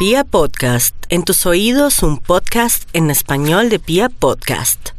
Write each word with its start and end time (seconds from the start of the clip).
Pia 0.00 0.24
Podcast, 0.24 0.96
en 1.10 1.24
tus 1.24 1.44
oídos 1.44 2.02
un 2.02 2.16
podcast 2.16 2.88
en 2.94 3.10
español 3.10 3.68
de 3.68 3.78
Pia 3.78 4.08
Podcast. 4.08 4.92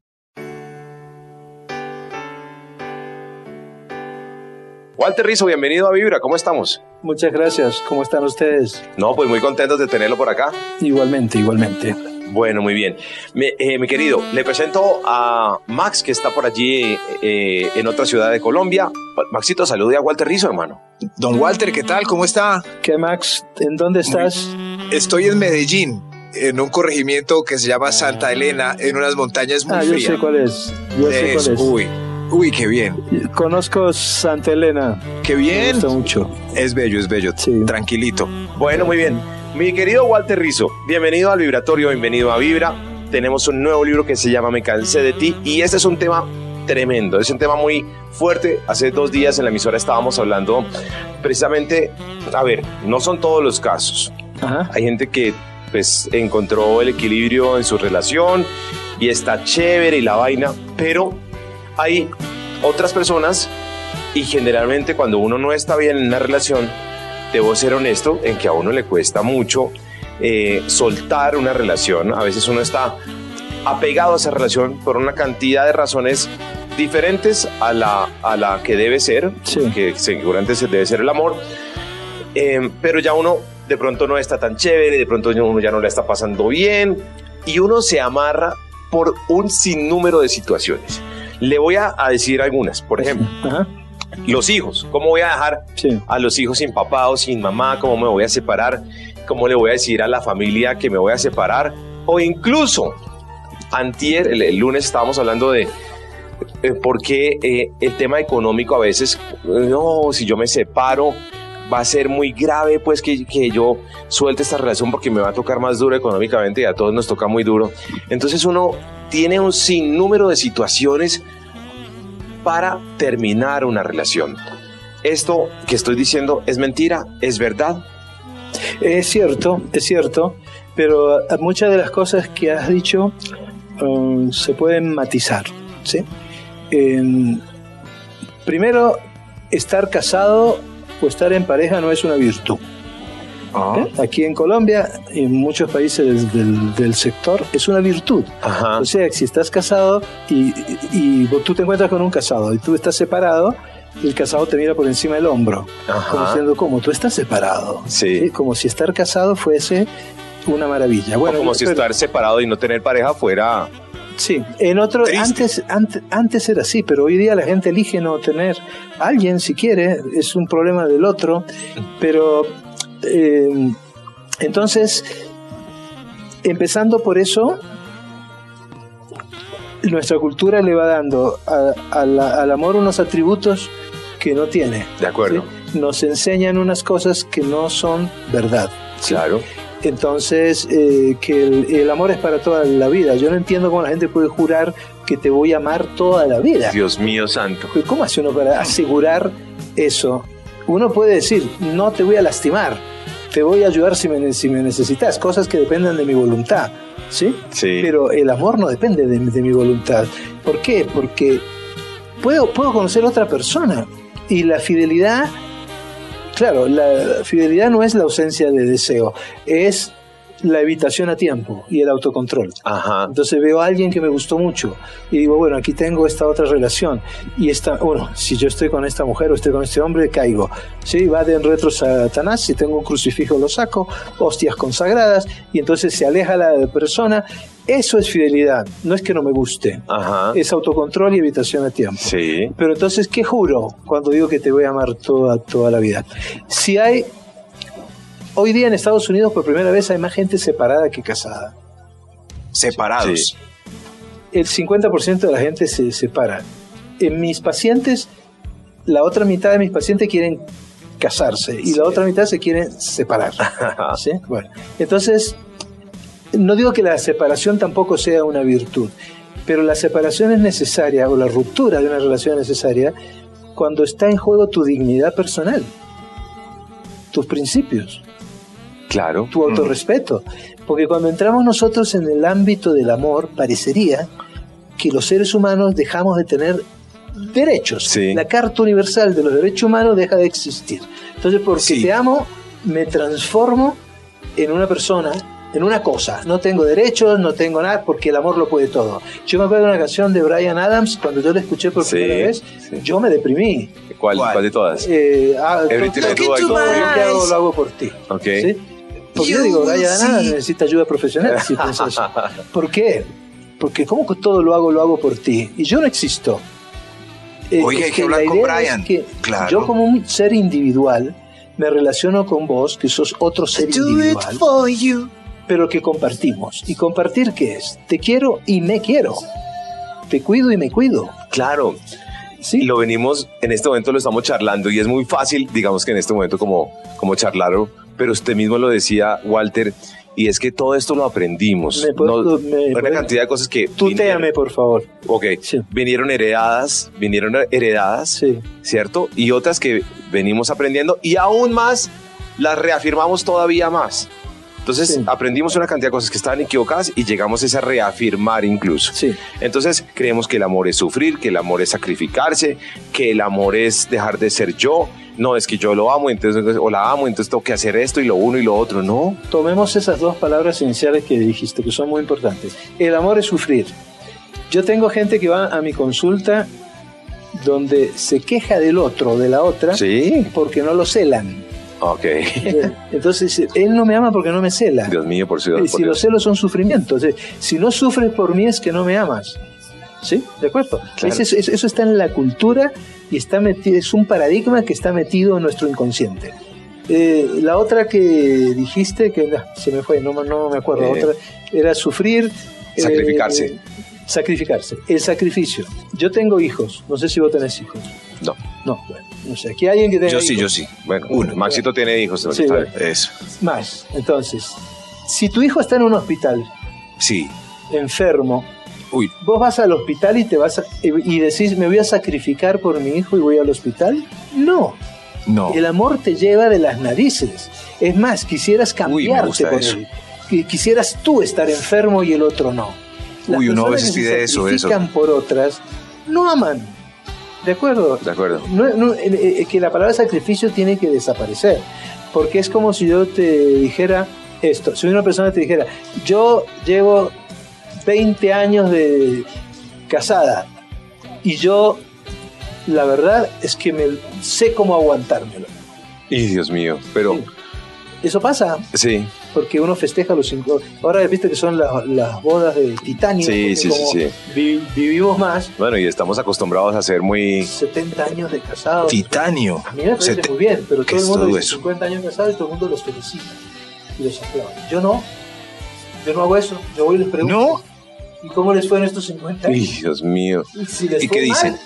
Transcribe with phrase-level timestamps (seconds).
[4.98, 6.84] Walter Rizzo, bienvenido a Vibra, ¿cómo estamos?
[7.02, 8.84] Muchas gracias, ¿cómo están ustedes?
[8.96, 10.52] No, pues muy contentos de tenerlo por acá.
[10.82, 11.96] Igualmente, igualmente.
[12.32, 12.96] Bueno, muy bien.
[13.34, 18.06] Mi, eh, mi querido, le presento a Max, que está por allí eh, en otra
[18.06, 18.92] ciudad de Colombia.
[19.32, 20.80] Maxito, salude a Walter Rizzo, hermano.
[21.18, 22.06] Don Walter, ¿qué tal?
[22.06, 22.64] ¿Cómo está?
[22.84, 23.44] ¿Qué, Max?
[23.60, 24.48] ¿En dónde estás?
[24.92, 26.02] Estoy en Medellín,
[26.36, 30.18] en un corregimiento que se llama Santa Elena, en unas montañas muy Ah, yo sé
[30.20, 30.74] cuál es.
[31.00, 31.60] Yo sé cuál es.
[31.60, 31.88] Uy,
[32.30, 32.96] uy, qué bien.
[33.34, 35.02] Conozco Santa Elena.
[35.24, 35.72] Qué Me bien.
[35.74, 36.30] gusta mucho.
[36.56, 37.32] Es bello, es bello.
[37.38, 37.64] Sí.
[37.66, 38.28] Tranquilito.
[38.58, 39.20] Bueno, muy bien.
[39.56, 42.74] Mi querido Walter Rizzo, bienvenido al Vibratorio, bienvenido a Vibra.
[43.12, 45.98] Tenemos un nuevo libro que se llama Me cansé de ti y este es un
[45.98, 46.26] tema
[46.68, 48.60] tremendo, es un tema muy fuerte.
[48.68, 50.66] Hace dos días en la emisora estábamos hablando
[51.22, 51.92] precisamente,
[52.34, 54.12] a ver, no son todos los casos.
[54.42, 54.70] Ajá.
[54.74, 55.34] Hay gente que
[55.72, 58.46] pues encontró el equilibrio en su relación
[59.00, 61.14] y está chévere y la vaina, pero
[61.78, 62.10] hay
[62.62, 63.50] otras personas
[64.14, 66.70] y generalmente cuando uno no está bien en una relación,
[67.32, 69.72] debo ser honesto en que a uno le cuesta mucho
[70.20, 72.14] eh, soltar una relación.
[72.14, 72.96] A veces uno está
[73.64, 76.28] apegado a esa relación por una cantidad de razones
[76.78, 79.72] diferentes a la, a la que debe ser, Sí.
[79.74, 81.36] que seguramente se debe ser el amor.
[82.36, 83.38] Eh, pero ya uno
[83.72, 86.98] de pronto no está tan chévere, de pronto uno ya no le está pasando bien
[87.46, 88.56] y uno se amarra
[88.92, 91.02] por un sinnúmero de situaciones.
[91.40, 93.66] Le voy a, a decir algunas, por ejemplo, Ajá.
[94.28, 94.86] los hijos.
[94.92, 96.00] ¿Cómo voy a dejar Sí.
[96.06, 97.80] a los hijos sin papá o sin mamá?
[97.80, 98.84] ¿Cómo me voy a separar?
[99.26, 101.74] ¿Cómo le voy a decir a la familia que me voy a separar?
[102.06, 102.94] O incluso,
[103.72, 105.68] antier, el, el lunes estábamos hablando de
[106.64, 111.14] eh, por qué eh, el tema económico a veces, no, si yo me separo,
[111.72, 113.78] va a ser muy grave pues que, que yo
[114.08, 117.08] suelte esta relación porque me va a tocar más duro económicamente y a todos nos
[117.08, 117.72] toca muy duro.
[118.10, 118.72] Entonces uno
[119.10, 121.22] tiene un sinnúmero de situaciones
[122.44, 124.36] para terminar una relación.
[125.04, 127.86] Esto que estoy diciendo es mentira, es verdad.
[128.82, 130.36] Es cierto, es cierto,
[130.76, 133.12] pero muchas de las cosas que has dicho
[133.82, 135.46] um, se pueden matizar.
[135.84, 136.04] ¿sí?
[136.70, 137.40] Em,
[138.46, 138.98] primero,
[139.50, 140.60] estar casado
[141.02, 142.58] o estar en pareja no es una virtud.
[143.78, 143.92] ¿eh?
[144.02, 148.24] Aquí en Colombia y en muchos países del, del sector es una virtud.
[148.42, 148.80] Ajá.
[148.80, 150.54] O sea, si estás casado y,
[150.94, 153.54] y- tú te encuentras con un casado y tú estás separado,
[154.02, 156.28] el casado te mira por encima del hombro, como Ajá.
[156.30, 156.80] diciendo, ¿cómo?
[156.80, 157.82] Tú estás separado.
[157.88, 158.30] Sí.
[158.30, 159.86] Como si estar casado fuese
[160.48, 161.18] una maravilla.
[161.18, 163.68] O como si estar separado y no tener pareja fuera.
[164.18, 168.20] Sí, en otro, antes, antes, antes era así, pero hoy día la gente elige no
[168.20, 168.58] tener
[169.00, 171.44] a alguien si quiere, es un problema del otro,
[172.00, 172.44] pero
[173.04, 173.72] eh,
[174.40, 175.04] entonces,
[176.44, 177.60] empezando por eso,
[179.84, 183.70] nuestra cultura le va dando a- a la- al amor unos atributos
[184.20, 184.86] que no tiene.
[185.00, 185.44] De acuerdo.
[185.72, 185.80] ¿sí?
[185.80, 188.70] Nos enseñan unas cosas que no son verdad.
[189.00, 189.16] ¿sí?
[189.16, 189.42] Claro.
[189.84, 193.16] Entonces, eh, que el, el amor es para toda la vida.
[193.16, 194.74] Yo no entiendo cómo la gente puede jurar
[195.06, 196.72] que te voy a amar toda la vida.
[196.72, 197.68] Dios mío santo.
[197.88, 199.32] ¿Cómo hace uno para asegurar
[199.76, 200.24] eso?
[200.68, 202.78] Uno puede decir, no te voy a lastimar,
[203.34, 206.72] te voy a ayudar si me, si me necesitas, cosas que dependen de mi voluntad,
[207.10, 207.36] ¿sí?
[207.50, 207.80] Sí.
[207.82, 210.06] Pero el amor no depende de, de mi voluntad.
[210.46, 210.86] ¿Por qué?
[210.94, 211.42] Porque
[212.22, 213.86] puedo, puedo conocer a otra persona
[214.30, 215.26] y la fidelidad,
[216.42, 219.14] claro, la fidelidad no es la ausencia de deseo,
[219.46, 219.94] es
[220.42, 222.52] la evitación a tiempo y el autocontrol.
[222.64, 223.06] Ajá.
[223.08, 224.76] Entonces veo a alguien que me gustó mucho
[225.12, 227.00] y digo, bueno, aquí tengo esta otra relación
[227.38, 230.50] y esta, bueno, si yo estoy con esta mujer o estoy con este hombre, caigo.
[230.84, 233.88] Sí, va de en retro Satanás, si tengo un crucifijo lo saco,
[234.18, 237.24] hostias consagradas y entonces se aleja la persona.
[237.74, 240.34] Eso es fidelidad, no es que no me guste, Ajá.
[240.36, 242.02] es autocontrol y evitación a tiempo.
[242.02, 242.52] Sí.
[242.58, 246.04] Pero entonces, ¿qué juro cuando digo que te voy a amar toda, toda la vida?
[246.50, 247.06] Si hay,
[248.36, 251.56] hoy día en Estados Unidos por primera vez hay más gente separada que casada.
[252.52, 253.30] Separados.
[253.30, 253.36] Sí.
[254.34, 256.42] el 50% de la gente se separa.
[257.00, 258.10] En mis pacientes,
[258.86, 260.42] la otra mitad de mis pacientes quieren
[261.00, 263.32] casarse y la otra mitad se quieren separar.
[263.98, 264.12] ¿sí?
[264.28, 265.38] Bueno, entonces,
[266.34, 268.90] no digo que la separación tampoco sea una virtud,
[269.46, 272.94] pero la separación es necesaria o la ruptura de una relación es necesaria
[273.56, 275.64] cuando está en juego tu dignidad personal,
[277.12, 278.02] tus principios
[278.88, 279.28] Claro.
[279.32, 280.24] tu autorrespeto.
[280.68, 284.08] Porque cuando entramos nosotros en el ámbito del amor, parecería
[284.78, 286.62] que los seres humanos dejamos de tener
[287.34, 287.88] derechos.
[287.88, 288.14] Sí.
[288.14, 290.82] La Carta Universal de los Derechos Humanos deja de existir.
[291.16, 291.82] Entonces, porque Sí.
[291.82, 292.26] te amo,
[292.66, 293.76] me transformo
[294.38, 295.12] en una persona,
[295.54, 296.22] en una cosa.
[296.26, 299.02] No tengo derechos, no tengo nada, porque el amor lo puede todo.
[299.26, 301.92] Yo me acuerdo de una canción de Brian Adams, cuando yo la escuché por Sí,
[301.96, 302.80] primera vez, sí.
[302.84, 303.70] yo me deprimí.
[303.98, 304.32] ¿Cuál, ¿Cuál?
[304.34, 304.88] ¿Cuál de todas?
[304.88, 307.92] Eh, ah, Everything todo, I do, I do hago lo hago por ti.
[308.10, 308.24] Ok.
[308.24, 308.58] ¿sí?
[309.14, 311.56] Porque yo You digo, Brian Adams necesita ayuda profesional si.
[312.54, 313.04] ¿Por qué?
[313.60, 315.52] Porque como que todo lo hago, lo hago por ti.
[315.58, 316.40] Y yo no existo.
[317.52, 318.84] Eh, Oiga, hay que hablar la con idea es Brian.
[318.86, 319.50] que Claro.
[319.52, 321.14] Yo como un ser individual
[321.58, 325.10] me relaciono con vos, que sos otro ser individual, for you.
[325.52, 326.64] Pero que compartimos.
[326.66, 327.78] ¿Y compartir qué es?
[327.90, 329.16] Te quiero y me quiero.
[330.10, 331.10] Te cuido y me cuido.
[331.30, 331.76] Claro,
[332.40, 332.62] ¿Sí?
[332.62, 335.98] lo venimos, en este momento lo estamos charlando y es muy fácil, digamos que en
[335.98, 339.74] este momento como, como charlarlo, pero usted mismo lo decía, Walter,
[340.16, 341.84] y es que todo esto lo aprendimos.
[341.86, 343.68] ¿Me puedo- No- me una puedo- cantidad de cosas que...
[343.68, 344.86] Tutéame, por favor.
[345.08, 345.60] Ok, Sí.
[345.70, 348.40] vinieron heredadas, vinieron heredadas, Sí.
[348.62, 349.10] ¿cierto?
[349.18, 351.90] Y otras que venimos aprendiendo y aún más
[352.38, 354.08] las reafirmamos todavía más.
[354.62, 355.04] Entonces Sí.
[355.08, 358.94] aprendimos una cantidad de cosas que estaban equivocadas y llegamos a esa reafirmar incluso.
[358.94, 359.14] Sí.
[359.40, 362.58] Entonces creemos que el amor es sufrir, que el amor es sacrificarse,
[362.94, 364.88] que el amor es dejar de ser yo.
[365.18, 368.00] No, es que yo lo amo, entonces, o la amo, entonces tengo que hacer esto
[368.00, 368.82] y lo uno y lo otro.
[368.82, 372.56] No, Tomemos esas dos palabras iniciales que dijiste, que son muy importantes.
[372.80, 373.66] El amor es sufrir.
[374.52, 376.48] Yo tengo gente que va a mi consulta
[377.46, 380.26] donde se queja del otro, de la otra, sí.
[380.34, 381.44] porque no lo celan.
[381.82, 382.06] Ok.
[382.92, 384.88] Entonces, él no me ama porque no me cela.
[384.88, 385.66] Dios mío, por ciudad.
[385.66, 386.96] Si los celos son sufrimiento.
[386.96, 389.40] O sea, si no sufres por mí es que no me amas.
[390.04, 390.24] ¿Sí?
[390.40, 390.82] ¿De acuerdo?
[390.96, 391.16] Claro.
[391.16, 392.72] Eso, eso está en la cultura
[393.12, 396.34] y está metido, es un paradigma que está metido en nuestro inconsciente.
[396.90, 401.04] Eh, la otra que dijiste, que se me fue, no, me- no me acuerdo, Eh,
[401.06, 401.20] otra,
[401.54, 402.32] era sufrir.
[402.76, 403.60] eh, sacrificarse.
[404.08, 404.76] sacrificarse.
[404.88, 405.66] El sacrificio.
[405.94, 407.80] Yo tengo hijos, no sé si vos tenés hijos.
[408.22, 408.36] No.
[408.66, 409.52] No, bueno, no sé.
[409.52, 410.66] Aquí hay alguien que tenga Yo sí, yo sí.
[410.86, 411.36] Bueno, Uno.
[411.36, 412.28] Maxito tiene hijos.
[412.32, 412.68] Sí, bueno.
[412.80, 413.10] Eso.
[413.42, 413.86] Más.
[413.94, 414.52] Entonces,
[415.08, 416.44] si tu hijo está en un hospital,
[416.98, 417.30] Sí.
[417.72, 418.44] enfermo,
[418.92, 422.60] Uy, vos vas al hospital y te vas a- y decís, me voy a sacrificar
[422.60, 424.06] por mi hijo y voy al hospital.
[424.36, 424.74] No,
[425.28, 425.54] no.
[425.54, 427.50] el amor te lleva de las narices.
[427.80, 429.78] Es más, quisieras cambiarte por eso.
[429.78, 429.88] él.
[430.30, 432.70] Qui- Quisieras tú estar enfermo y el otro no.
[433.28, 434.70] Las Uy, uno a veces pide eso, eso.
[434.94, 435.62] por otras,
[436.08, 436.62] no aman.
[437.46, 437.98] ¿De acuerdo?
[437.98, 438.42] De acuerdo.
[438.50, 441.60] No, no, eh, eh, que la palabra sacrificio tiene que desaparecer.
[442.14, 444.08] Porque es como si yo te dijera
[444.42, 444.76] esto.
[444.76, 445.66] Si una persona te dijera,
[446.06, 447.12] yo llevo
[447.86, 449.24] 20 años de
[449.88, 450.48] casada
[451.24, 451.78] y yo,
[452.68, 453.86] la verdad es que me
[454.22, 455.48] sé cómo aguantármelo.
[456.10, 457.24] Y Dios mío, pero Sí.
[458.04, 460.62] Eso pasa sí, porque uno festeja los cinco.
[460.84, 463.26] Ahora viste que son las, las bodas de titanio.
[463.26, 464.08] Sí, sí, sí, como sí.
[464.36, 467.44] vi- vivimos más, bueno, y estamos acostumbrados a ser muy...
[467.46, 468.92] 70 años de casados.
[468.92, 469.64] Titanio.
[469.66, 471.56] A mí me parece muy bien, pero ¿qué todo el mundo dice eso?
[471.58, 473.24] 50 años casados y todo el mundo los felicita
[474.00, 474.54] y los aplaude.
[474.70, 475.04] Yo no.
[476.06, 476.60] Yo no hago eso.
[476.76, 477.36] Yo voy y les pregunto.
[477.38, 477.62] ¿No?
[478.24, 479.80] ¿Y cómo les fue en estos 50 Ay, años?
[479.82, 480.44] Dios mío.
[480.56, 481.58] Y si les ¿Y fue qué dicen?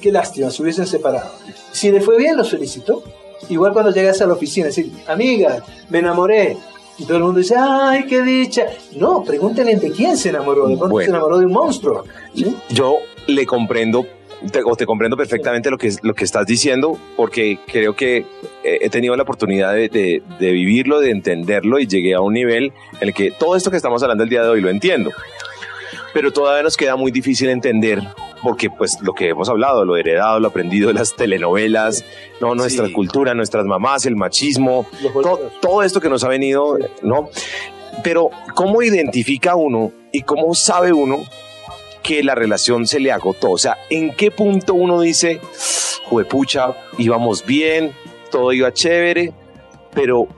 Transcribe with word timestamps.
qué 0.00 0.12
lástima, 0.12 0.50
se 0.50 0.62
hubiesen 0.62 0.86
separado. 0.86 1.32
Si 1.72 1.90
les 1.90 2.04
fue 2.04 2.18
bien, 2.18 2.36
los 2.36 2.50
felicito. 2.50 3.02
Igual 3.48 3.72
cuando 3.72 3.92
llegas 3.92 4.20
a 4.22 4.26
la 4.26 4.32
oficina, 4.34 4.66
decir, 4.66 4.90
amiga, 5.06 5.62
me 5.88 5.98
enamoré. 5.98 6.56
Y 6.98 7.04
todo 7.04 7.18
el 7.18 7.24
mundo 7.24 7.40
dice, 7.40 7.54
¡ay, 7.58 8.06
qué 8.06 8.22
dicha! 8.22 8.66
No, 8.96 9.22
pregúntenle 9.22 9.76
de 9.76 9.90
quién 9.90 10.16
se 10.16 10.30
enamoró. 10.30 10.66
De 10.66 10.76
pronto 10.76 10.92
Bueno. 10.92 11.04
se 11.04 11.10
enamoró 11.10 11.38
de 11.38 11.46
un 11.46 11.52
monstruo. 11.52 12.04
¿sí? 12.34 12.56
Yo 12.70 12.96
le 13.26 13.44
comprendo, 13.44 14.06
te, 14.50 14.62
o 14.64 14.74
te 14.76 14.86
comprendo 14.86 15.14
perfectamente 15.16 15.70
lo 15.70 15.76
que, 15.76 15.92
lo 16.02 16.14
que 16.14 16.24
estás 16.24 16.46
diciendo, 16.46 16.98
porque 17.16 17.58
creo 17.70 17.94
que 17.94 18.18
eh, 18.64 18.78
he 18.80 18.88
tenido 18.88 19.14
la 19.14 19.24
oportunidad 19.24 19.74
de, 19.74 19.90
de- 19.90 20.22
de 20.38 20.50
vivirlo, 20.52 21.00
de 21.00 21.10
entenderlo, 21.10 21.78
y 21.78 21.86
llegué 21.86 22.14
a 22.14 22.20
un 22.22 22.32
nivel 22.32 22.72
en 23.00 23.08
el 23.08 23.12
que 23.14 23.30
todo 23.30 23.56
esto 23.56 23.70
que 23.70 23.76
estamos 23.76 24.02
hablando 24.02 24.24
el 24.24 24.30
día 24.30 24.42
de 24.42 24.48
hoy 24.48 24.62
lo 24.62 24.70
entiendo. 24.70 25.10
Pero 26.16 26.32
todavía 26.32 26.62
nos 26.62 26.78
queda 26.78 26.96
muy 26.96 27.10
difícil 27.12 27.50
entender, 27.50 28.00
porque 28.42 28.70
pues 28.70 28.96
lo 29.02 29.12
que 29.12 29.28
hemos 29.28 29.50
hablado, 29.50 29.84
lo 29.84 29.98
heredado, 29.98 30.40
lo 30.40 30.48
aprendido 30.48 30.88
de 30.88 30.94
las 30.98 31.14
telenovelas, 31.14 32.06
no 32.40 32.54
nuestra 32.54 32.86
Sí. 32.86 32.92
cultura, 32.94 33.34
nuestras 33.34 33.66
mamás, 33.66 34.06
el 34.06 34.16
machismo, 34.16 34.86
to- 35.22 35.50
todo 35.60 35.82
esto 35.82 36.00
que 36.00 36.08
nos 36.08 36.24
ha 36.24 36.28
venido, 36.28 36.78
¿no? 37.02 37.28
Pero 38.02 38.30
¿cómo 38.54 38.80
identifica 38.82 39.56
uno 39.56 39.92
y 40.10 40.22
cómo 40.22 40.54
sabe 40.54 40.94
uno 40.94 41.18
que 42.02 42.22
la 42.22 42.34
relación 42.34 42.86
se 42.86 42.98
le 42.98 43.12
agotó? 43.12 43.50
O 43.50 43.58
sea, 43.58 43.76
¿en 43.90 44.14
qué 44.14 44.30
punto 44.30 44.72
uno 44.72 45.02
dice, 45.02 45.38
juepucha, 46.06 46.74
íbamos 46.96 47.44
bien, 47.44 47.92
todo 48.30 48.54
iba 48.54 48.72
chévere, 48.72 49.34
pero 49.92 50.28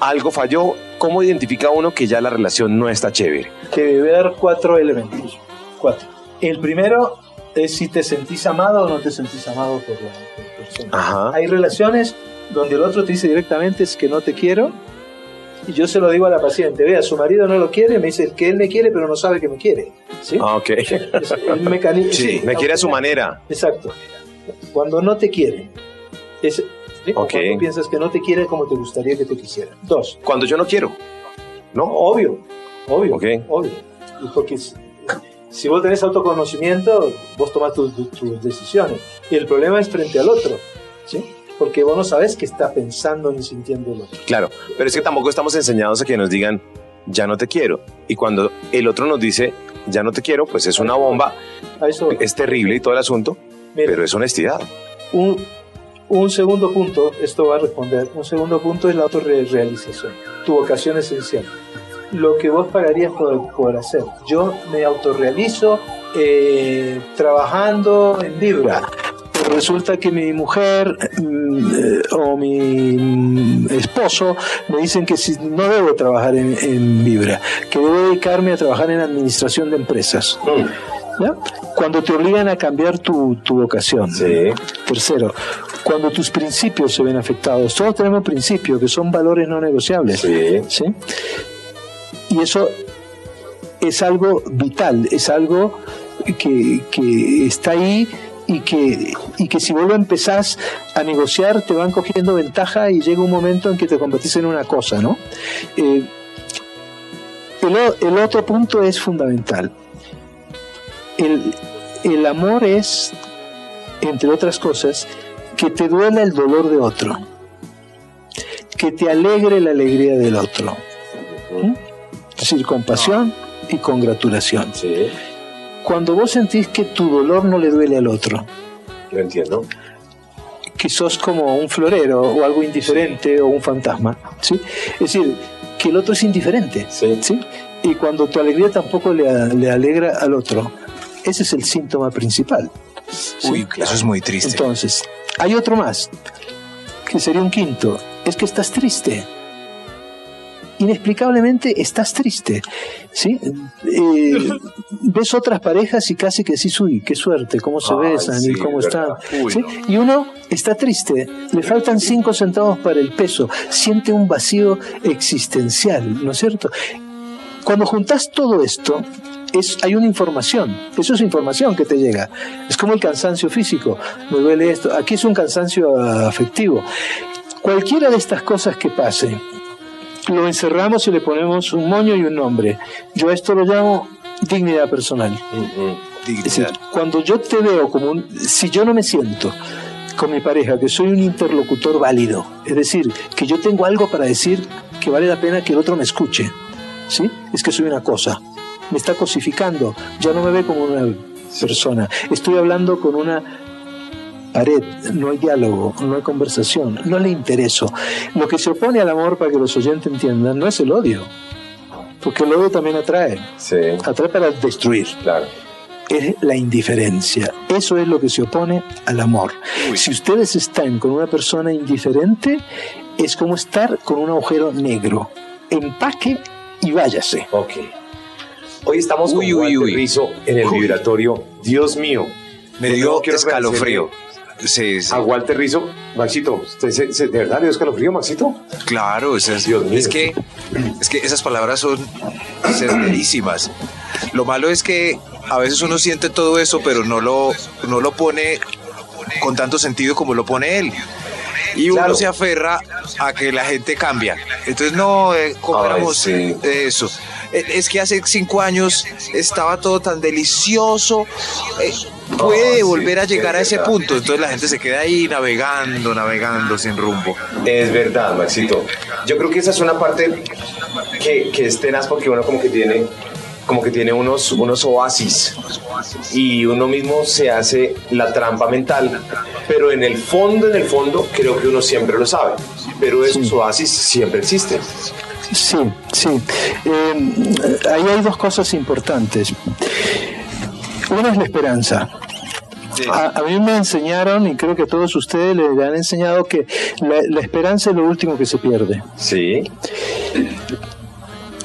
algo 0.00 0.30
falló? 0.30 0.74
¿Cómo 1.06 1.22
identifica 1.22 1.70
uno 1.70 1.94
que 1.94 2.08
ya 2.08 2.20
la 2.20 2.30
relación 2.30 2.80
no 2.80 2.88
está 2.88 3.12
chévere? 3.12 3.48
que 3.72 3.84
debe 3.84 4.16
haber 4.16 4.32
cuatro 4.32 4.76
elementos. 4.76 5.38
Cuatro. 5.80 6.08
El 6.40 6.58
primero 6.58 7.18
es 7.54 7.76
si 7.76 7.86
te 7.86 8.02
sentís 8.02 8.44
amado 8.44 8.82
o 8.82 8.88
no 8.88 8.98
te 8.98 9.12
sentís 9.12 9.46
amado 9.46 9.78
por 9.86 9.94
la, 10.02 10.10
por 10.34 10.44
la 10.44 10.56
persona. 10.56 10.88
Ajá. 10.90 11.30
Hay 11.32 11.46
relaciones 11.46 12.16
donde 12.50 12.74
el 12.74 12.82
otro 12.82 13.04
te 13.04 13.12
dice 13.12 13.28
directamente 13.28 13.84
es 13.84 13.96
que 13.96 14.08
no 14.08 14.20
te 14.20 14.34
quiero 14.34 14.72
y 15.68 15.74
yo 15.74 15.86
se 15.86 16.00
lo 16.00 16.10
digo 16.10 16.26
a 16.26 16.30
la 16.30 16.40
paciente, 16.40 16.82
vea, 16.82 17.02
su 17.02 17.16
marido 17.16 17.46
no 17.46 17.56
lo 17.56 17.70
quiere, 17.70 18.00
me 18.00 18.06
dice 18.06 18.32
que 18.36 18.48
él 18.48 18.56
me 18.56 18.66
quiere 18.66 18.90
pero 18.90 19.06
no 19.06 19.14
sabe 19.14 19.40
que 19.40 19.48
me 19.48 19.58
quiere. 19.58 19.92
¿Sí? 20.22 20.38
Ah, 20.40 20.56
ok. 20.56 20.70
Es 20.70 20.90
el 21.46 21.60
mecanismo. 21.60 22.12
Sí, 22.12 22.42
me 22.44 22.56
quiere 22.56 22.74
a 22.74 22.76
su 22.76 22.88
manera. 22.88 23.42
Exacto. 23.48 23.92
Cuando 24.72 25.00
no 25.00 25.16
te 25.16 25.30
quiere. 25.30 25.70
Es, 26.42 26.64
¿sí? 27.06 27.12
O 27.16 27.22
Ok. 27.22 27.30
Cuando 27.32 27.58
piensas 27.58 27.88
que 27.88 27.98
no 27.98 28.10
te 28.10 28.20
quiere 28.20 28.44
como 28.46 28.66
te 28.66 28.74
gustaría 28.74 29.16
que 29.16 29.24
te 29.24 29.34
quisiera. 29.36 29.70
Dos. 29.84 30.18
Cuando 30.22 30.44
yo 30.44 30.58
no 30.58 30.66
quiero, 30.66 30.92
¿no? 31.72 31.84
Obvio, 31.84 32.38
obvio, 32.88 33.16
obvio. 33.48 33.70
Porque 34.34 34.58
si, 35.50 35.68
vos 35.68 35.82
tenés 35.82 36.02
autoconocimiento, 36.02 37.12
vos 37.38 37.52
tomás 37.52 37.72
tus, 37.74 37.92
decisiones. 38.42 39.00
Y 39.30 39.36
el 39.36 39.46
problema 39.46 39.80
es 39.80 39.88
frente 39.88 40.18
al 40.18 40.28
otro, 40.28 40.58
¿sí? 41.06 41.24
Porque 41.58 41.82
vos 41.84 41.96
no 41.96 42.04
sabes 42.04 42.36
qué 42.36 42.44
está 42.44 42.74
pensando 42.74 43.32
ni 43.32 43.42
sintiendo 43.42 43.92
el 43.94 44.02
otro. 44.02 44.18
Claro, 44.26 44.50
pero 44.76 44.88
es 44.88 44.94
que 44.94 45.00
tampoco 45.00 45.30
estamos 45.30 45.54
enseñados 45.54 46.02
a 46.02 46.04
que 46.04 46.16
nos 46.18 46.28
digan, 46.28 46.60
ya 47.06 47.26
no 47.26 47.36
te 47.38 47.46
quiero. 47.46 47.80
Y 48.08 48.14
cuando 48.14 48.50
el 48.72 48.86
otro 48.88 49.06
nos 49.06 49.18
dice, 49.20 49.54
ya 49.86 50.02
no 50.02 50.12
te 50.12 50.20
quiero, 50.22 50.44
pues 50.44 50.66
es 50.66 50.78
una 50.78 50.94
bomba, 50.94 51.34
eso, 51.88 52.10
es 52.12 52.34
terrible 52.34 52.74
y 52.74 52.80
todo 52.80 52.92
el 52.92 52.98
asunto, 52.98 53.36
mira, 53.74 53.88
pero 53.90 54.04
es 54.04 54.12
honestidad. 54.14 54.60
un- 55.12 55.36
Un 56.08 56.30
segundo 56.30 56.72
punto, 56.72 57.10
esto 57.20 57.46
va 57.46 57.56
a 57.56 57.58
responder, 57.58 58.08
un 58.14 58.24
segundo 58.24 58.60
punto 58.60 58.88
es 58.88 58.94
la 58.94 59.02
autorrealización, 59.04 60.12
tu 60.44 60.54
vocación 60.54 60.96
esencial. 60.98 61.44
Lo 62.12 62.38
que 62.38 62.48
vos 62.48 62.68
pagarías 62.68 63.10
por, 63.12 63.50
por 63.52 63.76
hacer. 63.76 64.04
Yo 64.28 64.54
me 64.70 64.84
autorrealizo 64.84 65.80
eh, 66.14 67.00
trabajando 67.16 68.18
en 68.22 68.38
Vibra. 68.38 68.82
Pero 69.32 69.54
resulta 69.54 69.96
que 69.96 70.12
mi 70.12 70.32
mujer 70.32 70.96
mm, 71.18 71.74
eh, 71.74 72.02
o 72.12 72.36
mi 72.36 72.92
mm, 72.92 73.66
esposo 73.72 74.36
me 74.68 74.78
dicen 74.78 75.04
que 75.04 75.16
si, 75.16 75.36
no 75.40 75.68
debo 75.68 75.94
trabajar 75.94 76.36
en, 76.36 76.56
en 76.62 77.04
Vibra, 77.04 77.40
que 77.68 77.80
debo 77.80 78.08
dedicarme 78.08 78.52
a 78.52 78.56
trabajar 78.56 78.90
en 78.92 79.00
administración 79.00 79.70
de 79.70 79.76
empresas. 79.76 80.38
¿Ya? 81.18 81.34
Cuando 81.74 82.02
te 82.02 82.12
obligan 82.12 82.48
a 82.48 82.56
cambiar 82.56 82.98
tu, 82.98 83.36
tu 83.36 83.62
vocación. 83.62 84.10
Sí. 84.10 84.50
Tercero, 84.86 85.34
cuando 85.86 86.10
tus 86.10 86.32
principios 86.32 86.94
se 86.94 87.02
ven 87.04 87.16
afectados. 87.16 87.72
Todos 87.76 87.94
tenemos 87.94 88.24
principios 88.24 88.80
que 88.80 88.88
son 88.88 89.12
valores 89.12 89.46
no 89.46 89.60
negociables. 89.60 90.18
Sí. 90.18 90.60
¿sí? 90.66 90.84
Y 92.30 92.40
eso 92.40 92.68
es 93.80 94.02
algo 94.02 94.42
vital, 94.50 95.06
es 95.12 95.28
algo 95.28 95.78
que, 96.38 96.82
que 96.90 97.46
está 97.46 97.70
ahí 97.70 98.08
y 98.48 98.60
que, 98.60 99.12
y 99.38 99.46
que 99.46 99.60
si 99.60 99.72
vos 99.72 99.86
lo 99.86 99.94
empezás 99.94 100.58
a 100.96 101.04
negociar 101.04 101.62
te 101.62 101.72
van 101.72 101.92
cogiendo 101.92 102.34
ventaja 102.34 102.90
y 102.90 103.00
llega 103.00 103.22
un 103.22 103.30
momento 103.30 103.70
en 103.70 103.78
que 103.78 103.86
te 103.86 103.96
convertís 103.96 104.34
en 104.34 104.46
una 104.46 104.64
cosa, 104.64 105.00
¿no? 105.00 105.16
Eh, 105.76 106.02
el, 107.62 107.76
el 108.08 108.18
otro 108.18 108.44
punto 108.44 108.82
es 108.82 108.98
fundamental. 108.98 109.70
El, 111.16 111.54
el 112.02 112.26
amor 112.26 112.64
es, 112.64 113.12
entre 114.00 114.28
otras 114.30 114.58
cosas, 114.58 115.06
que 115.56 115.70
te 115.70 115.88
duela 115.88 116.22
el 116.22 116.32
dolor 116.32 116.68
de 116.70 116.76
otro, 116.78 117.18
que 118.76 118.92
te 118.92 119.10
alegre 119.10 119.60
la 119.60 119.70
alegría 119.70 120.16
del 120.16 120.36
otro. 120.36 120.76
¿Mm? 121.62 121.72
Es 122.32 122.36
decir, 122.50 122.66
compasión 122.66 123.32
y 123.68 123.78
congratulación. 123.78 124.70
Sí, 124.74 125.08
Cuando 125.82 126.14
vos 126.14 126.30
sentís 126.32 126.68
que 126.68 126.84
tu 126.84 127.08
dolor 127.08 127.44
no 127.44 127.58
le 127.58 127.70
duele 127.70 127.96
al 127.96 128.06
otro, 128.08 128.44
lo 129.10 129.18
entiendo. 129.20 129.64
que 130.76 130.90
sos 130.90 131.16
como 131.16 131.56
un 131.56 131.70
florero 131.70 132.20
o 132.20 132.44
algo 132.44 132.62
indiferente 132.62 133.40
o 133.40 133.46
un 133.46 133.62
fantasma, 133.62 134.18
¿sí? 134.42 134.60
Es 134.94 135.00
decir, 135.00 135.34
que 135.78 135.88
el 135.88 135.96
otro 135.96 136.12
es 136.12 136.22
indiferente, 136.22 136.86
Sí. 136.90 137.18
¿sí? 137.22 137.40
Y 137.82 137.94
cuando 137.94 138.26
tu 138.26 138.40
alegría 138.40 138.70
tampoco 138.70 139.14
le, 139.14 139.26
alegra 139.70 140.18
al 140.20 140.34
otro, 140.34 140.70
ese 141.24 141.44
es 141.44 141.52
el 141.54 141.64
síntoma 141.64 142.10
principal. 142.10 142.70
¿sí? 143.08 143.50
Uy, 143.50 143.66
eso 143.78 143.94
es 143.94 144.04
muy 144.04 144.20
triste. 144.20 144.50
Entonces, 144.50 145.02
hay 145.38 145.54
otro 145.54 145.76
más, 145.76 146.10
que 147.08 147.20
sería 147.20 147.42
un 147.42 147.50
quinto, 147.50 147.98
es 148.24 148.36
que 148.36 148.44
estás 148.44 148.70
triste. 148.70 149.24
Inexplicablemente 150.78 151.80
estás 151.80 152.12
triste, 152.12 152.60
¿sí? 153.10 153.40
Eh, 153.90 154.48
ves 154.90 155.32
otras 155.32 155.60
parejas 155.60 156.10
y 156.10 156.14
casi 156.16 156.44
que 156.44 156.52
decís, 156.52 156.78
uy, 156.80 157.00
qué 157.00 157.14
suerte, 157.14 157.60
cómo 157.60 157.80
se 157.80 157.94
Ay, 157.94 158.12
besan 158.12 158.40
sí, 158.40 158.50
y 158.50 158.54
cómo 158.58 158.80
es 158.80 158.86
están. 158.86 159.02
verdad. 159.08 159.42
Uy, 159.42 159.52
¿sí? 159.52 159.60
no. 159.60 159.68
Y 159.88 159.96
uno 159.96 160.26
está 160.50 160.74
triste, 160.74 161.26
le 161.50 161.62
faltan 161.62 161.98
cinco 161.98 162.34
centavos 162.34 162.78
para 162.78 163.00
el 163.00 163.12
peso, 163.12 163.48
siente 163.70 164.12
un 164.12 164.28
vacío 164.28 164.78
existencial, 165.02 166.22
¿no 166.22 166.32
es 166.32 166.38
cierto? 166.38 166.70
Cuando 167.64 167.86
juntas 167.86 168.30
todo 168.30 168.62
esto, 168.62 169.02
es, 169.58 169.78
hay 169.82 169.94
una 169.94 170.06
información, 170.06 170.76
eso 170.96 171.14
es 171.14 171.20
información 171.20 171.74
que 171.74 171.84
te 171.84 171.96
llega. 171.96 172.28
Es 172.68 172.76
como 172.76 172.92
el 172.92 173.00
cansancio 173.00 173.48
físico, 173.50 173.98
me 174.30 174.38
duele 174.38 174.70
esto, 174.70 174.94
aquí 174.94 175.14
es 175.14 175.24
un 175.24 175.34
cansancio 175.34 175.96
ah, 175.96 176.28
afectivo. 176.28 176.82
Cualquiera 177.62 178.10
de 178.10 178.16
estas 178.16 178.42
cosas 178.42 178.76
que 178.76 178.90
pase, 178.90 179.40
lo 180.28 180.46
encerramos 180.46 181.06
y 181.08 181.10
le 181.10 181.20
ponemos 181.20 181.72
un 181.72 181.88
moño 181.88 182.14
y 182.14 182.22
un 182.22 182.34
nombre. 182.34 182.78
Yo 183.14 183.30
esto 183.30 183.54
lo 183.54 183.64
llamo 183.64 184.08
dignidad 184.42 184.88
personal. 184.88 185.32
Es 186.26 186.44
decir, 186.44 186.66
Dignidad. 186.66 186.80
cuando 186.92 187.22
yo 187.22 187.40
te 187.40 187.58
veo 187.58 187.88
como 187.88 188.10
un... 188.10 188.28
Si 188.38 188.70
yo 188.70 188.84
no 188.84 188.94
me 188.94 189.02
siento 189.02 189.52
con 190.16 190.32
mi 190.32 190.40
pareja, 190.40 190.78
que 190.78 190.88
soy 190.88 191.08
un 191.08 191.18
interlocutor 191.18 191.98
válido, 191.98 192.46
es 192.64 192.74
decir, 192.74 193.12
que 193.34 193.46
yo 193.46 193.60
tengo 193.60 193.84
algo 193.84 194.08
para 194.08 194.24
decir 194.24 194.66
que 195.00 195.10
vale 195.10 195.26
la 195.26 195.40
pena 195.40 195.62
que 195.62 195.72
el 195.72 195.78
otro 195.78 195.94
me 195.94 196.04
escuche, 196.04 196.50
¿sí? 197.08 197.30
Es 197.52 197.62
que 197.62 197.70
soy 197.70 197.86
una 197.86 198.02
cosa. 198.02 198.40
Me 198.90 198.98
está 198.98 199.14
cosificando, 199.14 199.94
ya 200.20 200.32
no 200.32 200.42
me 200.42 200.50
ve 200.50 200.64
como 200.64 200.84
una 200.84 201.14
persona. 201.60 202.08
Estoy 202.30 202.56
hablando 202.56 203.00
con 203.00 203.14
una 203.14 203.42
pared, 204.52 204.82
no 205.12 205.30
hay 205.30 205.38
diálogo, 205.38 205.94
no 206.00 206.16
hay 206.16 206.22
conversación, 206.22 207.00
no 207.04 207.18
le 207.18 207.28
intereso. 207.30 207.92
Lo 208.34 208.48
que 208.48 208.58
se 208.58 208.70
opone 208.70 209.00
al 209.00 209.08
amor, 209.08 209.36
para 209.38 209.50
que 209.50 209.58
los 209.58 209.76
oyentes 209.76 210.10
entiendan, 210.12 210.58
no 210.58 210.66
es 210.66 210.80
el 210.80 210.92
odio, 210.92 211.22
porque 212.22 212.44
el 212.44 212.52
odio 212.54 212.70
también 212.70 212.96
atrae, 212.96 213.38
Sí, 213.58 213.76
atrae 214.04 214.28
para 214.28 214.50
destruir 214.50 215.06
claro. 215.22 215.46
es 216.08 216.34
la 216.40 216.56
indiferencia. 216.56 217.52
Eso 217.68 217.98
es 217.98 218.08
lo 218.08 218.18
que 218.20 218.28
se 218.28 218.42
opone 218.42 218.82
al 219.04 219.20
amor. 219.20 219.52
Uy. 219.90 219.96
Si 219.96 220.10
ustedes 220.10 220.56
están 220.56 220.98
con 220.98 221.10
una 221.10 221.26
persona 221.26 221.72
indiferente, 221.72 222.58
es 223.18 223.36
como 223.36 223.54
estar 223.56 223.98
con 223.98 224.18
un 224.18 224.30
agujero 224.30 224.72
negro. 224.72 225.30
Empaque 225.68 226.38
y 226.80 226.92
váyase. 226.92 227.46
Ok. 227.50 227.72
Hoy 228.86 228.98
estamos 228.98 229.32
Uy, 229.34 229.50
con 229.52 229.62
uy, 229.66 229.76
uy. 229.76 229.94
Rizzo 229.94 230.30
en 230.46 230.58
el 230.58 230.70
vibratorio. 230.70 231.42
Dios 231.62 231.96
mío. 231.96 232.26
Me 232.78 232.90
dio 232.92 233.20
escalofrío. 233.24 234.10
Sí, 234.64 235.02
sí. 235.02 235.10
A 235.12 235.20
Walter 235.20 235.56
Rizzo, 235.58 235.90
Maxito, 236.16 236.54
¿usted 236.54 236.90
se- 236.90 237.12
se- 237.12 237.26
¿de 237.28 237.38
verdad 237.40 237.56
le 237.56 237.62
dio 237.64 237.70
escalofrío, 237.72 238.10
Maxito? 238.10 238.54
Claro, 238.86 239.36
es, 239.36 239.48
es, 239.48 239.66
Dios 239.66 239.84
mío. 239.84 239.98
es 239.98 240.08
que, 240.08 240.34
es 240.98 241.08
que 241.10 241.18
esas 241.18 241.42
palabras 241.42 241.80
son 241.80 241.98
certerísimas. 242.72 243.70
Lo 244.32 244.46
malo 244.46 244.70
es 244.70 244.82
que 244.82 245.18
a 245.50 245.58
veces 245.58 245.82
uno 245.82 245.98
siente 245.98 246.30
todo 246.30 246.58
eso, 246.58 246.80
pero 246.82 247.04
no 247.04 247.20
lo, 247.20 247.50
no 247.88 248.00
lo 248.00 248.12
pone 248.12 248.58
con 249.40 249.56
tanto 249.56 249.78
sentido 249.78 250.14
como 250.14 250.32
lo 250.32 250.46
pone 250.46 250.78
él. 250.78 250.92
Y 251.74 251.90
uno 251.90 251.98
Claro. 252.00 252.14
se 252.14 252.24
aferra 252.26 252.80
a 253.18 253.32
que 253.34 253.52
la 253.52 253.64
gente 253.66 253.94
cambia. 253.96 254.36
Entonces, 254.64 254.96
no, 254.96 255.34
eh, 255.34 255.54
¿cómo 255.60 255.82
Ay, 255.82 255.90
éramos 255.96 256.16
sí. 256.16 256.56
eso? 256.62 257.10
Eh, 257.52 257.64
Es 257.68 257.88
que 257.88 258.00
hace 258.00 258.20
cinco 258.24 258.60
años 258.60 259.04
estaba 259.34 259.78
todo 259.80 260.00
tan 260.00 260.20
delicioso. 260.20 261.26
eh, 261.80 261.92
puede 262.38 262.76
sí, 262.76 262.82
volver 262.82 263.18
a 263.18 263.22
es 263.22 263.28
llegar 263.28 263.56
a 263.56 263.60
ese 263.60 263.76
verdad. 263.76 263.90
punto. 263.90 264.14
Entonces 264.16 264.40
la 264.40 264.48
gente 264.48 264.68
se 264.68 264.78
queda 264.78 265.00
ahí 265.00 265.28
navegando, 265.28 266.14
navegando 266.14 266.76
sin 266.78 266.96
rumbo. 266.96 267.34
Es 267.64 267.92
verdad, 267.92 268.36
Maxito. 268.36 268.84
Yo 269.26 269.36
creo 269.36 269.50
que 269.50 269.60
esa 269.60 269.70
es 269.70 269.80
una 269.80 269.98
parte 269.98 270.42
que, 271.22 271.50
que 271.52 271.66
es 271.66 271.80
tenaz 271.80 272.06
porque 272.06 272.28
uno 272.30 272.42
como 272.42 272.60
que 272.60 272.68
tiene 272.68 273.06
como 273.66 273.82
que 273.82 273.90
tiene 273.90 274.12
unos, 274.12 274.52
unos 274.52 274.84
oasis 274.84 275.56
y 276.32 276.64
uno 276.66 276.86
mismo 276.86 277.24
se 277.24 277.50
hace 277.50 277.96
la 278.12 278.32
trampa 278.32 278.68
mental, 278.70 279.20
pero 279.66 279.90
en 279.90 280.04
el 280.04 280.16
fondo, 280.18 280.68
en 280.70 280.76
el 280.76 280.84
fondo, 280.84 281.28
creo 281.34 281.58
que 281.60 281.66
uno 281.66 281.82
siempre 281.82 282.16
lo 282.16 282.24
sabe, 282.26 282.52
pero 283.00 283.24
esos 283.24 283.50
oasis 283.50 283.90
siempre 283.90 284.38
existen. 284.38 284.78
Sí, 285.52 285.78
sí. 286.12 286.28
Eh, 286.84 287.78
ahí 287.90 288.02
hay 288.08 288.20
dos 288.22 288.36
cosas 288.36 288.72
importantes. 288.74 289.52
Una 291.10 291.30
es 291.30 291.36
la 291.36 291.44
esperanza. 291.44 292.08
A, 293.12 293.38
a 293.40 293.42
mí 293.42 293.60
me 293.60 293.76
enseñaron, 293.76 294.46
y 294.46 294.56
creo 294.56 294.74
que 294.74 294.82
a 294.82 294.86
todos 294.86 295.14
ustedes 295.16 295.54
le 295.54 295.66
han 295.84 295.94
enseñado, 295.94 296.44
que 296.44 296.66
la, 297.00 297.16
la 297.28 297.40
esperanza 297.40 297.90
es 297.90 297.96
lo 297.96 298.04
último 298.04 298.38
que 298.38 298.46
se 298.46 298.58
pierde. 298.58 299.02
Sí, 299.16 299.70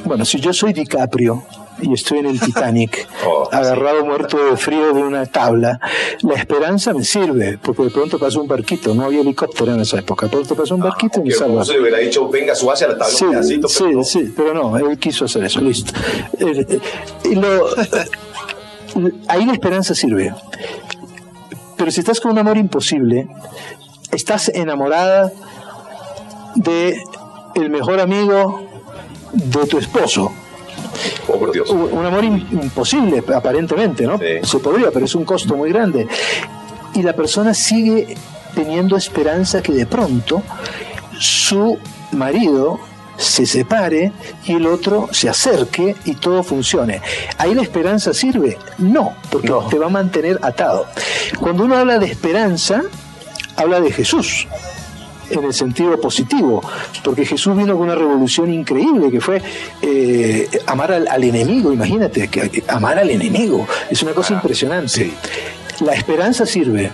Bueno, 0.03 0.25
si 0.25 0.39
yo 0.39 0.51
soy 0.51 0.73
DiCaprio 0.73 1.43
y 1.81 1.93
estoy 1.93 2.19
en 2.19 2.27
el 2.27 2.39
Titanic, 2.39 3.07
Oh, 3.25 3.47
agarrado 3.51 4.05
muerto 4.05 4.37
de 4.37 4.57
frío 4.57 4.93
de 4.93 5.01
una 5.03 5.25
tabla, 5.25 5.79
la 6.21 6.33
esperanza 6.35 6.93
me 6.93 7.03
sirve, 7.03 7.57
porque 7.61 7.83
de 7.83 7.89
pronto 7.91 8.17
pasa 8.19 8.39
un 8.39 8.47
barquito, 8.47 8.93
no 8.95 9.05
había 9.05 9.21
helicóptero 9.21 9.73
en 9.73 9.81
esa 9.81 9.99
época, 9.99 10.25
de 10.27 10.31
pronto 10.31 10.55
pasa 10.55 10.73
un 10.75 10.81
barquito 10.81 11.19
y 11.19 11.23
me 11.23 11.31
salva. 11.31 11.65
se 11.65 11.73
le 11.73 11.81
hubiera 11.81 11.97
dicho, 11.99 12.27
venga, 12.29 12.55
súbase 12.55 12.85
a 12.85 12.89
la 12.89 12.97
tabla 12.97 13.13
Sí, 13.13 13.25
un 13.25 13.31
pedacito, 13.31 13.67
sí, 13.67 13.77
pero 13.83 13.91
no. 13.97 14.03
sí, 14.03 14.33
pero 14.35 14.53
no, 14.53 14.77
él 14.77 14.97
quiso 14.99 15.25
hacer 15.25 15.43
eso, 15.43 15.61
listo. 15.61 15.93
Eh, 16.39 16.65
eh, 17.25 17.35
lo- 17.35 17.67
ahí 19.27 19.45
la 19.45 19.53
esperanza 19.53 19.95
sirve. 19.95 20.33
Pero 21.77 21.89
si 21.91 21.99
estás 22.01 22.19
con 22.19 22.31
un 22.31 22.37
amor 22.39 22.57
imposible, 22.57 23.27
estás 24.11 24.49
enamorada 24.49 25.31
de 26.55 27.01
el 27.55 27.69
mejor 27.69 27.99
amigo 27.99 28.61
de 29.33 29.65
tu 29.67 29.77
esposo. 29.77 30.31
Oh, 31.27 31.39
por 31.39 31.51
Dios. 31.51 31.69
Un 31.69 32.05
amor 32.05 32.23
im- 32.23 32.45
imposible, 32.51 33.23
aparentemente, 33.33 34.05
¿no? 34.05 34.17
Sí. 34.17 34.39
Se 34.43 34.59
podría, 34.59 34.91
pero 34.91 35.05
es 35.05 35.15
un 35.15 35.25
costo 35.25 35.55
muy 35.55 35.69
grande. 35.71 36.07
Y 36.93 37.01
la 37.01 37.13
persona 37.13 37.53
sigue 37.53 38.15
teniendo 38.53 38.97
esperanza 38.97 39.61
que 39.61 39.71
de 39.73 39.85
pronto 39.85 40.41
su 41.19 41.77
marido 42.11 42.79
se 43.17 43.45
separe 43.45 44.11
y 44.45 44.53
el 44.53 44.65
otro 44.65 45.07
se 45.11 45.29
acerque 45.29 45.95
y 46.05 46.15
todo 46.15 46.43
funcione. 46.43 47.01
¿Ahí 47.37 47.53
la 47.53 47.61
esperanza 47.61 48.13
sirve? 48.13 48.57
No, 48.79 49.13
porque 49.29 49.49
No. 49.49 49.67
te 49.67 49.77
va 49.77 49.85
a 49.85 49.89
mantener 49.89 50.39
atado. 50.41 50.87
Cuando 51.39 51.65
uno 51.65 51.77
habla 51.77 51.99
de 51.99 52.07
esperanza, 52.07 52.81
habla 53.55 53.79
de 53.79 53.91
Jesús 53.91 54.47
en 55.33 55.45
el 55.45 55.53
sentido 55.53 55.99
positivo, 55.99 56.61
porque 57.03 57.25
Jesús 57.25 57.55
vino 57.55 57.73
con 57.73 57.83
una 57.83 57.95
revolución 57.95 58.53
increíble 58.53 59.11
que 59.11 59.21
fue 59.21 59.41
eh, 59.81 60.49
amar 60.67 60.91
al, 60.91 61.23
enemigo, 61.23 61.71
imagínate, 61.71 62.27
que, 62.27 62.63
amar 62.67 62.99
al 62.99 63.09
enemigo, 63.09 63.67
es 63.89 64.01
una 64.03 64.13
cosa 64.13 64.33
impresionante. 64.33 65.11
La 65.81 65.93
esperanza 65.93 66.45
sirve 66.45 66.91